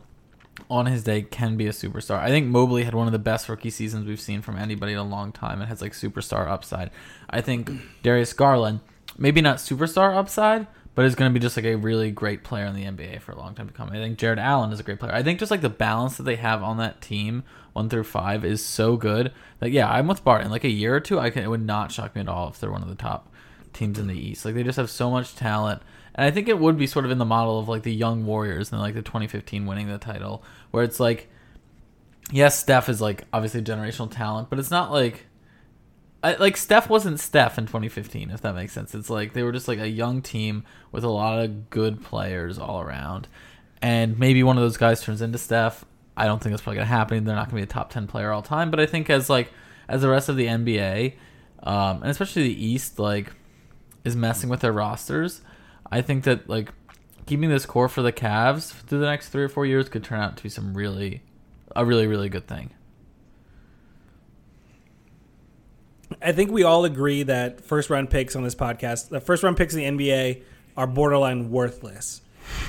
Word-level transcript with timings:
on 0.70 0.86
his 0.86 1.04
day 1.04 1.22
can 1.22 1.58
be 1.58 1.68
a 1.68 1.72
superstar. 1.72 2.20
I 2.20 2.30
think 2.30 2.48
Mobley 2.48 2.84
had 2.84 2.94
one 2.94 3.08
of 3.08 3.14
the 3.14 3.20
best 3.20 3.50
rookie 3.50 3.70
seasons 3.70 4.06
we've 4.06 4.22
seen 4.22 4.42
from 4.42 4.58
anybody 4.58 4.94
in 4.94 5.00
a 5.00 5.04
long 5.04 5.32
time 5.32 5.60
and 5.60 5.70
has 5.70 5.82
like 5.82 5.94
superstar 5.94 6.48
upside. 6.48 6.92
I 7.30 7.42
think 7.42 7.72
Darius 8.04 8.34
Garland, 8.34 8.82
maybe 9.18 9.42
not 9.42 9.58
superstar 9.58 10.16
upside, 10.16 10.68
but 10.94 11.06
is 11.06 11.16
going 11.16 11.32
to 11.32 11.34
be 11.34 11.42
just 11.42 11.56
like 11.56 11.66
a 11.66 11.76
really 11.76 12.12
great 12.12 12.44
player 12.44 12.66
in 12.66 12.76
the 12.76 12.84
NBA 12.84 13.22
for 13.22 13.32
a 13.32 13.38
long 13.38 13.56
time 13.56 13.68
to 13.68 13.74
come. 13.74 13.90
I 13.90 13.96
think 13.96 14.18
Jarrett 14.18 14.40
Allen 14.40 14.74
is 14.74 14.80
a 14.80 14.84
great 14.84 15.00
player. 15.00 15.14
I 15.14 15.24
think 15.24 15.40
just 15.40 15.52
like 15.52 15.62
the 15.62 15.70
balance 15.70 16.18
that 16.18 16.24
they 16.24 16.36
have 16.36 16.62
on 16.62 16.78
that 16.78 17.02
team, 17.02 17.44
one 17.74 17.90
through 17.90 18.04
five, 18.04 18.44
is 18.44 18.64
so 18.64 18.98
good 18.98 19.32
that 19.60 19.72
yeah, 19.72 19.90
I'm 19.90 20.08
with 20.08 20.24
Bart. 20.24 20.44
In 20.44 20.52
like 20.52 20.66
a 20.66 20.70
year 20.70 20.96
or 20.96 21.00
two, 21.00 21.20
I 21.20 21.30
can 21.30 21.44
it 21.44 21.50
would 21.50 21.66
not 21.66 21.92
shock 21.92 22.16
me 22.16 22.22
at 22.22 22.28
all 22.28 22.50
if 22.50 22.60
they're 22.60 22.72
one 22.72 22.84
of 22.84 22.90
the 22.90 22.96
top 22.96 23.32
teams 23.74 23.98
in 23.98 24.08
the 24.08 24.20
East. 24.20 24.44
Like 24.44 24.56
they 24.56 24.64
just 24.64 24.78
have 24.78 24.90
so 24.90 25.10
much 25.10 25.36
talent. 25.36 25.82
And 26.14 26.26
I 26.26 26.32
think 26.32 26.50
it 26.50 26.60
would 26.60 26.78
be 26.78 26.88
sort 26.88 27.06
of 27.06 27.12
in 27.12 27.20
the 27.20 27.26
model 27.26 27.58
of 27.58 27.70
like 27.70 27.84
the 27.84 27.94
young 27.94 28.26
Warriors 28.26 28.72
and 28.72 28.82
like 28.82 28.96
the 28.96 29.02
2015 29.02 29.66
winning 29.66 29.88
the 29.88 29.98
title, 29.98 30.44
where 30.72 30.84
it's 30.84 31.00
like, 31.00 31.30
yes, 32.32 32.60
Steph 32.60 32.90
is 32.90 33.00
like 33.00 33.24
obviously 33.32 33.62
generational 33.62 34.12
talent, 34.12 34.50
but 34.50 34.60
it's 34.60 34.72
not 34.72 34.92
like 34.92 35.26
I, 36.24 36.36
like 36.36 36.56
Steph 36.56 36.90
wasn't 36.90 37.20
Steph 37.20 37.58
in 37.58 37.66
2015, 37.66 38.30
if 38.30 38.42
that 38.42 38.54
makes 38.54 38.74
sense. 38.74 38.94
It's 38.94 39.10
like 39.10 39.34
they 39.34 39.44
were 39.44 39.52
just 39.52 39.68
like 39.68 39.80
a 39.80 39.90
young 39.90 40.22
team 40.22 40.64
with 40.92 41.04
a 41.04 41.10
lot 41.10 41.44
of 41.44 41.70
good 41.70 42.04
players 42.04 42.60
all 42.60 42.82
around, 42.82 43.28
and 43.82 44.20
maybe 44.20 44.44
one 44.44 44.58
of 44.58 44.64
those 44.64 44.78
guys 44.78 45.02
turns 45.02 45.22
into 45.22 45.38
Steph. 45.38 45.84
I 46.16 46.26
don't 46.26 46.42
think 46.42 46.54
that's 46.54 46.62
probably 46.62 46.78
gonna 46.78 46.88
happen. 46.88 47.24
They're 47.24 47.36
not 47.36 47.50
gonna 47.50 47.62
be 47.62 47.64
a 47.64 47.68
top 47.68 47.90
10 47.90 48.08
player 48.08 48.32
all 48.32 48.44
time, 48.44 48.70
but 48.70 48.80
I 48.80 48.86
think 48.86 49.10
as 49.10 49.30
like 49.30 49.52
as 49.88 50.02
the 50.02 50.10
rest 50.10 50.30
of 50.30 50.36
the 50.36 50.46
NBA, 50.46 51.14
um, 51.64 52.02
and 52.02 52.12
especially 52.12 52.44
the 52.44 52.66
East, 52.66 53.00
like 53.00 53.34
is 54.04 54.16
messing 54.16 54.50
with 54.50 54.60
their 54.60 54.74
rosters, 54.74 55.42
I 55.92 56.02
think 56.02 56.24
that 56.26 56.48
like 56.48 56.72
keeping 57.26 57.50
this 57.50 57.66
core 57.66 57.90
for 57.90 58.04
the 58.04 58.12
Cavs 58.12 58.72
through 58.72 59.00
the 59.00 59.06
next 59.06 59.30
three 59.30 59.44
or 59.44 59.50
four 59.50 59.66
years 59.66 59.90
could 59.90 60.04
turn 60.04 60.20
out 60.20 60.38
to 60.38 60.44
be 60.44 60.50
some 60.50 60.76
really, 60.76 61.24
a 61.76 61.84
really 61.84 62.06
really 62.06 62.30
good 62.30 62.48
thing. 62.48 62.72
I 66.21 66.32
think 66.32 66.52
we 66.52 66.63
all 66.63 66.86
agree 66.86 67.24
that 67.24 67.62
first 67.62 67.89
round 67.89 68.10
picks 68.10 68.36
on 68.36 68.43
this 68.43 68.56
podcast, 68.56 69.10
the 69.10 69.19
first 69.19 69.43
round 69.43 69.58
picks 69.58 69.74
in 69.74 69.97
the 69.97 70.06
NBA 70.06 70.43
are 70.78 70.88
borderline 70.88 71.52
worthless. 71.52 72.21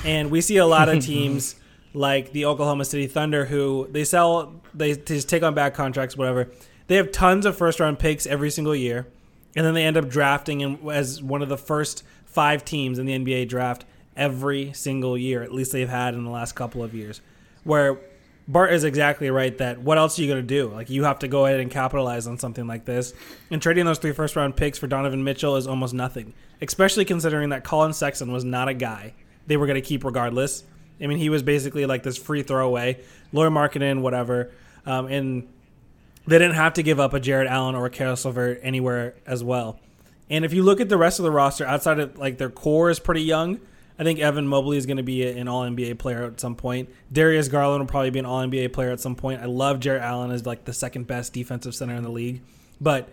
And 0.05 0.31
we 0.31 0.41
see 0.41 0.57
a 0.57 0.65
lot 0.65 0.89
of 0.89 1.03
teams 1.05 1.55
like 1.93 2.31
the 2.31 2.45
Oklahoma 2.45 2.85
City 2.85 3.07
Thunder 3.07 3.45
who 3.45 3.87
they 3.91 4.03
sell, 4.03 4.61
they 4.73 4.95
just 4.95 5.29
take 5.29 5.43
on 5.43 5.53
bad 5.53 5.73
contracts, 5.73 6.17
whatever. 6.17 6.49
They 6.87 6.95
have 6.95 7.11
tons 7.11 7.45
of 7.45 7.57
first 7.57 7.79
round 7.79 7.99
picks 7.99 8.25
every 8.25 8.49
single 8.49 8.75
year. 8.75 9.07
And 9.55 9.65
then 9.65 9.73
they 9.75 9.83
end 9.83 9.97
up 9.97 10.09
drafting 10.09 10.61
in, 10.61 10.89
as 10.89 11.21
one 11.21 11.41
of 11.41 11.49
the 11.49 11.57
first 11.57 12.03
five 12.25 12.65
teams 12.65 12.97
in 12.97 13.05
the 13.05 13.17
NBA 13.17 13.47
draft 13.47 13.85
every 14.17 14.73
single 14.73 15.17
year. 15.17 15.43
At 15.43 15.53
least 15.53 15.71
they've 15.71 15.87
had 15.87 16.15
in 16.15 16.23
the 16.23 16.31
last 16.31 16.53
couple 16.53 16.83
of 16.83 16.93
years. 16.93 17.21
Where 17.63 17.99
Bart 18.47 18.73
is 18.73 18.83
exactly 18.83 19.29
right 19.29 19.57
that 19.59 19.79
what 19.79 19.97
else 19.97 20.19
are 20.19 20.21
you 20.21 20.27
going 20.27 20.41
to 20.41 20.47
do? 20.47 20.69
Like, 20.69 20.89
you 20.89 21.05
have 21.05 21.19
to 21.19 21.27
go 21.27 21.45
ahead 21.45 21.59
and 21.59 21.71
capitalize 21.71 22.27
on 22.27 22.37
something 22.37 22.67
like 22.67 22.85
this. 22.85 23.13
And 23.49 23.61
trading 23.61 23.85
those 23.85 23.99
three 23.99 24.11
first 24.11 24.35
round 24.35 24.55
picks 24.55 24.77
for 24.77 24.87
Donovan 24.87 25.23
Mitchell 25.23 25.55
is 25.55 25.65
almost 25.65 25.93
nothing, 25.93 26.33
especially 26.61 27.05
considering 27.05 27.49
that 27.49 27.63
Collin 27.63 27.93
Sexton 27.93 28.31
was 28.31 28.43
not 28.43 28.67
a 28.67 28.73
guy 28.73 29.13
they 29.47 29.57
were 29.57 29.67
going 29.67 29.81
to 29.81 29.87
keep 29.87 30.03
regardless. 30.03 30.63
I 31.01 31.07
mean, 31.07 31.17
he 31.17 31.29
was 31.29 31.43
basically 31.43 31.85
like 31.85 32.03
this 32.03 32.17
free 32.17 32.43
throwaway, 32.43 32.99
Lauri 33.31 33.49
Markkanen, 33.49 34.01
whatever. 34.01 34.51
Um, 34.85 35.07
and 35.07 35.47
they 36.27 36.39
didn't 36.39 36.55
have 36.55 36.73
to 36.73 36.83
give 36.83 36.99
up 36.99 37.13
a 37.13 37.19
Jarrett 37.19 37.49
Allen 37.49 37.75
or 37.75 37.85
a 37.85 37.89
Caris 37.89 38.25
LeVert 38.25 38.59
anywhere 38.63 39.15
as 39.25 39.43
well. 39.43 39.79
And 40.29 40.45
if 40.45 40.53
you 40.53 40.63
look 40.63 40.79
at 40.79 40.89
the 40.89 40.97
rest 40.97 41.19
of 41.19 41.23
the 41.23 41.31
roster, 41.31 41.65
outside 41.65 41.99
of 41.99 42.17
like 42.17 42.37
their 42.37 42.49
core 42.49 42.89
is 42.89 42.99
pretty 42.99 43.23
young, 43.23 43.59
I 43.97 44.03
think 44.03 44.19
Evan 44.19 44.47
Mobley 44.47 44.77
is 44.77 44.85
going 44.85 44.97
to 44.97 45.03
be 45.03 45.27
an 45.27 45.47
All 45.47 45.63
NBA 45.63 45.99
player 45.99 46.23
at 46.23 46.39
some 46.39 46.55
point. 46.55 46.89
Darius 47.11 47.47
Garland 47.47 47.81
will 47.81 47.87
probably 47.87 48.09
be 48.09 48.19
an 48.19 48.25
All 48.25 48.41
NBA 48.41 48.73
player 48.73 48.91
at 48.91 48.99
some 48.99 49.15
point. 49.15 49.41
I 49.41 49.45
love 49.45 49.79
Jarrett 49.79 50.01
Allen 50.01 50.31
as 50.31 50.45
like 50.45 50.65
the 50.65 50.73
second 50.73 51.07
best 51.07 51.33
defensive 51.33 51.75
center 51.75 51.95
in 51.95 52.03
the 52.03 52.11
league, 52.11 52.41
but 52.81 53.09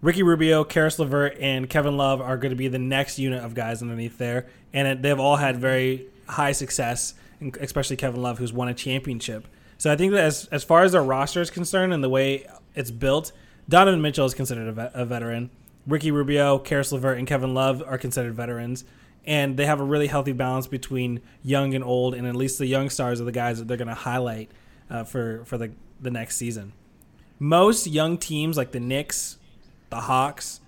Ricky 0.00 0.22
Rubio, 0.22 0.62
Caris 0.64 0.98
LeVert, 0.98 1.38
and 1.40 1.68
Kevin 1.68 1.96
Love 1.96 2.20
are 2.20 2.36
going 2.36 2.50
to 2.50 2.56
be 2.56 2.68
the 2.68 2.78
next 2.78 3.18
unit 3.18 3.42
of 3.42 3.54
guys 3.54 3.82
underneath 3.82 4.18
there, 4.18 4.46
and 4.72 5.02
they've 5.02 5.18
all 5.18 5.36
had 5.36 5.56
very 5.56 6.06
high 6.28 6.52
success, 6.52 7.14
especially 7.60 7.96
Kevin 7.96 8.22
Love, 8.22 8.38
who's 8.38 8.52
won 8.52 8.68
a 8.68 8.74
championship. 8.74 9.48
So 9.76 9.92
I 9.92 9.96
think 9.96 10.12
that 10.12 10.24
as 10.24 10.46
as 10.52 10.62
far 10.62 10.82
as 10.82 10.92
their 10.92 11.02
roster 11.02 11.40
is 11.40 11.50
concerned 11.50 11.92
and 11.92 12.02
the 12.02 12.08
way 12.08 12.46
it's 12.74 12.90
built, 12.90 13.32
Donovan 13.68 14.02
Mitchell 14.02 14.26
is 14.26 14.34
considered 14.34 14.68
a, 14.68 14.72
vet, 14.72 14.90
a 14.94 15.04
veteran. 15.04 15.50
Ricky 15.86 16.10
Rubio, 16.10 16.58
Caris 16.58 16.92
LeVert, 16.92 17.18
and 17.18 17.26
Kevin 17.26 17.54
Love 17.54 17.82
are 17.86 17.96
considered 17.96 18.34
veterans 18.34 18.84
and 19.28 19.58
they 19.58 19.66
have 19.66 19.78
a 19.78 19.84
really 19.84 20.06
healthy 20.06 20.32
balance 20.32 20.66
between 20.66 21.20
young 21.42 21.74
and 21.74 21.84
old, 21.84 22.14
and 22.14 22.26
at 22.26 22.34
least 22.34 22.58
the 22.58 22.66
young 22.66 22.88
stars 22.88 23.20
are 23.20 23.24
the 23.24 23.30
guys 23.30 23.58
that 23.58 23.68
they're 23.68 23.76
going 23.76 23.86
to 23.86 23.94
highlight 23.94 24.50
uh, 24.90 25.04
for 25.04 25.44
for 25.44 25.58
the 25.58 25.70
the 26.00 26.10
next 26.10 26.36
season. 26.36 26.72
Most 27.38 27.86
young 27.86 28.16
teams 28.16 28.56
like 28.56 28.72
the 28.72 28.80
Knicks, 28.80 29.36
the 29.90 30.00
Hawks, 30.00 30.60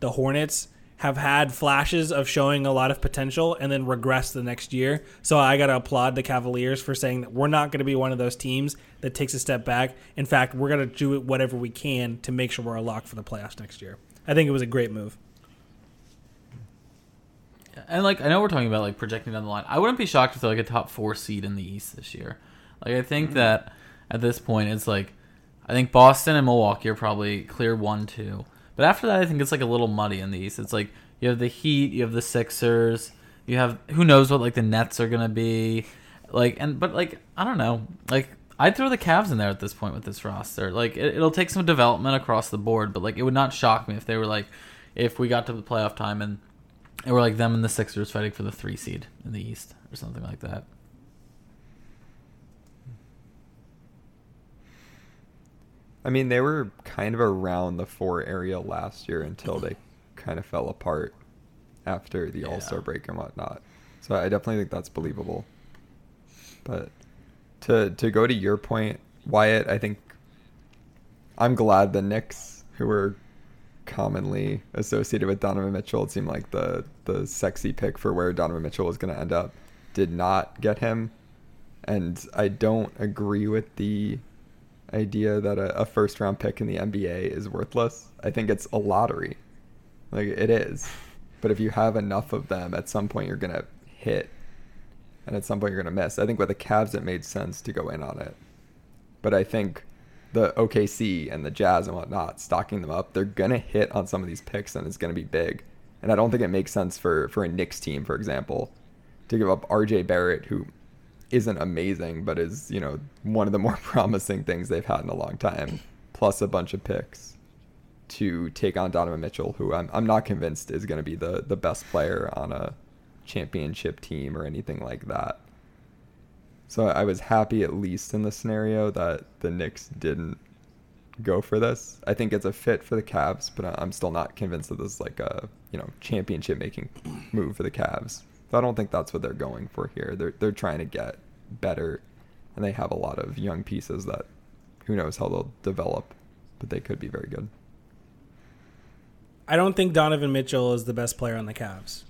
the 0.00 0.10
Hornets 0.10 0.68
have 0.98 1.16
had 1.16 1.52
flashes 1.52 2.12
of 2.12 2.28
showing 2.28 2.64
a 2.64 2.72
lot 2.72 2.92
of 2.92 3.00
potential 3.00 3.56
and 3.58 3.72
then 3.72 3.86
regress 3.86 4.30
the 4.30 4.42
next 4.42 4.72
year. 4.72 5.02
So 5.22 5.36
I 5.36 5.56
got 5.56 5.66
to 5.66 5.76
applaud 5.76 6.14
the 6.14 6.22
Cavaliers 6.22 6.80
for 6.80 6.94
saying 6.94 7.22
that 7.22 7.32
we're 7.32 7.48
not 7.48 7.72
going 7.72 7.80
to 7.80 7.84
be 7.84 7.96
one 7.96 8.12
of 8.12 8.18
those 8.18 8.36
teams 8.36 8.76
that 9.00 9.12
takes 9.12 9.34
a 9.34 9.40
step 9.40 9.64
back. 9.64 9.96
In 10.16 10.26
fact, 10.26 10.54
we're 10.54 10.68
going 10.68 10.88
to 10.88 10.94
do 10.94 11.18
whatever 11.18 11.56
we 11.56 11.70
can 11.70 12.20
to 12.20 12.30
make 12.30 12.52
sure 12.52 12.64
we're 12.64 12.76
a 12.76 12.82
lock 12.82 13.06
for 13.06 13.16
the 13.16 13.24
playoffs 13.24 13.58
next 13.58 13.82
year. 13.82 13.96
I 14.28 14.34
think 14.34 14.46
it 14.46 14.52
was 14.52 14.62
a 14.62 14.66
great 14.66 14.92
move. 14.92 15.18
And 17.88 18.02
like 18.02 18.20
I 18.20 18.28
know 18.28 18.40
we're 18.40 18.48
talking 18.48 18.68
about 18.68 18.82
like 18.82 18.98
projecting 18.98 19.32
down 19.32 19.44
the 19.44 19.50
line. 19.50 19.64
I 19.66 19.78
wouldn't 19.78 19.98
be 19.98 20.06
shocked 20.06 20.34
if 20.34 20.40
they're 20.40 20.50
like 20.50 20.58
a 20.58 20.64
top 20.64 20.90
four 20.90 21.14
seed 21.14 21.44
in 21.44 21.56
the 21.56 21.62
East 21.62 21.96
this 21.96 22.14
year. 22.14 22.38
Like 22.84 22.94
I 22.94 23.02
think 23.02 23.28
mm-hmm. 23.28 23.36
that 23.36 23.72
at 24.10 24.20
this 24.20 24.38
point 24.38 24.68
it's 24.68 24.86
like 24.86 25.12
I 25.66 25.72
think 25.72 25.92
Boston 25.92 26.36
and 26.36 26.44
Milwaukee 26.44 26.88
are 26.88 26.94
probably 26.94 27.42
clear 27.44 27.74
one 27.74 28.06
two. 28.06 28.44
But 28.76 28.84
after 28.84 29.06
that 29.06 29.20
I 29.20 29.26
think 29.26 29.40
it's 29.40 29.52
like 29.52 29.60
a 29.60 29.66
little 29.66 29.88
muddy 29.88 30.20
in 30.20 30.30
the 30.30 30.38
East. 30.38 30.58
It's 30.58 30.72
like 30.72 30.90
you 31.20 31.28
have 31.28 31.38
the 31.38 31.48
Heat, 31.48 31.92
you 31.92 32.02
have 32.02 32.12
the 32.12 32.22
Sixers, 32.22 33.12
you 33.46 33.56
have 33.56 33.78
who 33.90 34.04
knows 34.04 34.30
what 34.30 34.40
like 34.40 34.54
the 34.54 34.62
Nets 34.62 35.00
are 35.00 35.08
gonna 35.08 35.28
be. 35.28 35.86
Like 36.30 36.56
and 36.60 36.78
but 36.78 36.94
like 36.94 37.20
I 37.36 37.44
don't 37.44 37.58
know. 37.58 37.86
Like 38.10 38.28
I'd 38.58 38.76
throw 38.76 38.88
the 38.88 38.98
Cavs 38.98 39.32
in 39.32 39.38
there 39.38 39.48
at 39.48 39.60
this 39.60 39.74
point 39.74 39.94
with 39.94 40.04
this 40.04 40.24
roster. 40.24 40.70
Like 40.70 40.96
it, 40.96 41.16
it'll 41.16 41.30
take 41.30 41.50
some 41.50 41.64
development 41.64 42.16
across 42.16 42.50
the 42.50 42.58
board, 42.58 42.92
but 42.92 43.02
like 43.02 43.16
it 43.16 43.22
would 43.22 43.34
not 43.34 43.52
shock 43.52 43.88
me 43.88 43.96
if 43.96 44.04
they 44.04 44.16
were 44.16 44.26
like 44.26 44.46
if 44.94 45.18
we 45.18 45.28
got 45.28 45.46
to 45.46 45.52
the 45.52 45.62
playoff 45.62 45.96
time 45.96 46.20
and 46.20 46.38
it 47.04 47.12
were 47.12 47.20
like 47.20 47.36
them 47.36 47.54
and 47.54 47.64
the 47.64 47.68
Sixers 47.68 48.10
fighting 48.10 48.30
for 48.30 48.42
the 48.42 48.52
three 48.52 48.76
seed 48.76 49.06
in 49.24 49.32
the 49.32 49.40
East 49.40 49.74
or 49.92 49.96
something 49.96 50.22
like 50.22 50.40
that. 50.40 50.64
I 56.04 56.10
mean, 56.10 56.28
they 56.28 56.40
were 56.40 56.70
kind 56.84 57.14
of 57.14 57.20
around 57.20 57.76
the 57.76 57.86
four 57.86 58.24
area 58.24 58.58
last 58.58 59.08
year 59.08 59.22
until 59.22 59.58
they 59.58 59.76
kind 60.16 60.38
of 60.38 60.46
fell 60.46 60.68
apart 60.68 61.14
after 61.86 62.30
the 62.30 62.40
yeah. 62.40 62.46
All 62.46 62.60
Star 62.60 62.80
break 62.80 63.08
and 63.08 63.16
whatnot. 63.16 63.62
So 64.00 64.16
I 64.16 64.28
definitely 64.28 64.58
think 64.58 64.70
that's 64.70 64.88
believable. 64.88 65.44
But 66.64 66.90
to 67.62 67.90
to 67.90 68.10
go 68.10 68.26
to 68.26 68.34
your 68.34 68.56
point, 68.56 68.98
Wyatt, 69.26 69.68
I 69.68 69.78
think 69.78 69.98
I'm 71.38 71.54
glad 71.54 71.92
the 71.92 72.02
Knicks, 72.02 72.64
who 72.78 72.86
were 72.86 73.16
commonly 73.86 74.62
associated 74.74 75.26
with 75.26 75.40
Donovan 75.40 75.72
Mitchell. 75.72 76.04
It 76.04 76.10
seemed 76.10 76.28
like 76.28 76.50
the 76.50 76.84
the 77.04 77.26
sexy 77.26 77.72
pick 77.72 77.98
for 77.98 78.12
where 78.12 78.32
Donovan 78.32 78.62
Mitchell 78.62 78.86
was 78.86 78.98
going 78.98 79.12
to 79.12 79.20
end 79.20 79.32
up 79.32 79.52
did 79.94 80.10
not 80.10 80.60
get 80.60 80.78
him, 80.78 81.10
and 81.84 82.24
I 82.34 82.48
don't 82.48 82.92
agree 82.98 83.46
with 83.46 83.74
the 83.76 84.18
idea 84.92 85.40
that 85.40 85.58
a, 85.58 85.76
a 85.76 85.84
first 85.84 86.20
round 86.20 86.38
pick 86.38 86.60
in 86.60 86.66
the 86.66 86.76
NBA 86.76 87.28
is 87.28 87.48
worthless. 87.48 88.08
I 88.22 88.30
think 88.30 88.50
it's 88.50 88.66
a 88.72 88.78
lottery, 88.78 89.36
like 90.10 90.28
it 90.28 90.50
is. 90.50 90.88
But 91.40 91.50
if 91.50 91.58
you 91.58 91.70
have 91.70 91.96
enough 91.96 92.32
of 92.32 92.48
them, 92.48 92.74
at 92.74 92.88
some 92.88 93.08
point 93.08 93.26
you're 93.26 93.36
gonna 93.36 93.64
hit, 93.86 94.30
and 95.26 95.36
at 95.36 95.44
some 95.44 95.60
point 95.60 95.72
you're 95.72 95.82
gonna 95.82 95.94
miss. 95.94 96.18
I 96.18 96.26
think 96.26 96.38
with 96.38 96.48
the 96.48 96.54
Cavs 96.54 96.94
it 96.94 97.02
made 97.02 97.24
sense 97.24 97.60
to 97.62 97.72
go 97.72 97.88
in 97.88 98.02
on 98.02 98.18
it, 98.20 98.36
but 99.22 99.34
I 99.34 99.44
think 99.44 99.84
the 100.32 100.52
OKC 100.56 101.32
and 101.32 101.44
the 101.44 101.50
Jazz 101.50 101.86
and 101.86 101.96
whatnot, 101.96 102.40
stocking 102.40 102.80
them 102.80 102.90
up, 102.90 103.12
they're 103.12 103.24
gonna 103.24 103.58
hit 103.58 103.92
on 103.92 104.06
some 104.06 104.22
of 104.22 104.28
these 104.28 104.40
picks 104.40 104.74
and 104.76 104.86
it's 104.86 104.96
gonna 104.96 105.12
be 105.12 105.24
big. 105.24 105.64
And 106.02 106.10
I 106.10 106.16
don't 106.16 106.30
think 106.30 106.42
it 106.42 106.48
makes 106.48 106.72
sense 106.72 106.98
for 106.98 107.28
for 107.28 107.44
a 107.44 107.48
Knicks 107.48 107.80
team, 107.80 108.04
for 108.04 108.14
example, 108.14 108.72
to 109.28 109.38
give 109.38 109.48
up 109.48 109.68
RJ 109.68 110.06
Barrett, 110.06 110.46
who 110.46 110.66
isn't 111.30 111.58
amazing, 111.58 112.24
but 112.24 112.38
is, 112.38 112.70
you 112.70 112.80
know, 112.80 113.00
one 113.22 113.48
of 113.48 113.52
the 113.52 113.58
more 113.58 113.76
promising 113.82 114.44
things 114.44 114.68
they've 114.68 114.84
had 114.84 115.00
in 115.00 115.08
a 115.08 115.14
long 115.14 115.36
time, 115.38 115.80
plus 116.12 116.42
a 116.42 116.48
bunch 116.48 116.74
of 116.74 116.84
picks 116.84 117.36
to 118.08 118.50
take 118.50 118.76
on 118.76 118.90
Donovan 118.90 119.20
Mitchell, 119.20 119.54
who 119.58 119.72
I'm 119.72 119.88
I'm 119.92 120.06
not 120.06 120.24
convinced 120.24 120.70
is 120.70 120.84
going 120.86 120.98
to 120.98 121.02
be 121.02 121.16
the 121.16 121.44
the 121.46 121.56
best 121.56 121.84
player 121.90 122.30
on 122.34 122.52
a 122.52 122.74
championship 123.24 124.00
team 124.00 124.36
or 124.36 124.44
anything 124.44 124.80
like 124.80 125.06
that. 125.06 125.40
So 126.72 126.86
I 126.86 127.04
was 127.04 127.20
happy 127.20 127.64
at 127.64 127.74
least 127.74 128.14
in 128.14 128.22
the 128.22 128.32
scenario 128.32 128.90
that 128.92 129.24
the 129.40 129.50
Knicks 129.50 129.90
didn't 129.98 130.38
go 131.20 131.42
for 131.42 131.60
this. 131.60 132.00
I 132.06 132.14
think 132.14 132.32
it's 132.32 132.46
a 132.46 132.52
fit 132.54 132.82
for 132.82 132.96
the 132.96 133.02
Cavs, 133.02 133.50
but 133.54 133.78
I'm 133.78 133.92
still 133.92 134.10
not 134.10 134.36
convinced 134.36 134.70
that 134.70 134.78
this 134.78 134.94
is 134.94 135.00
like 135.02 135.20
a 135.20 135.50
you 135.70 135.78
know 135.78 135.90
championship 136.00 136.56
making 136.56 136.88
move 137.32 137.58
for 137.58 137.62
the 137.62 137.70
Cavs. 137.70 138.22
So 138.50 138.56
I 138.56 138.62
don't 138.62 138.74
think 138.74 138.90
that's 138.90 139.12
what 139.12 139.20
they're 139.20 139.34
going 139.34 139.68
for 139.68 139.90
here. 139.94 140.14
They're 140.16 140.32
they're 140.38 140.50
trying 140.50 140.78
to 140.78 140.86
get 140.86 141.18
better, 141.60 142.00
and 142.56 142.64
they 142.64 142.72
have 142.72 142.90
a 142.90 142.96
lot 142.96 143.18
of 143.18 143.36
young 143.36 143.62
pieces 143.62 144.06
that 144.06 144.24
who 144.86 144.96
knows 144.96 145.18
how 145.18 145.28
they'll 145.28 145.52
develop, 145.62 146.14
but 146.58 146.70
they 146.70 146.80
could 146.80 146.98
be 146.98 147.08
very 147.08 147.28
good. 147.28 147.48
I 149.46 149.56
don't 149.56 149.76
think 149.76 149.92
Donovan 149.92 150.32
Mitchell 150.32 150.72
is 150.72 150.86
the 150.86 150.94
best 150.94 151.18
player 151.18 151.36
on 151.36 151.44
the 151.44 151.52
Cavs. 151.52 152.04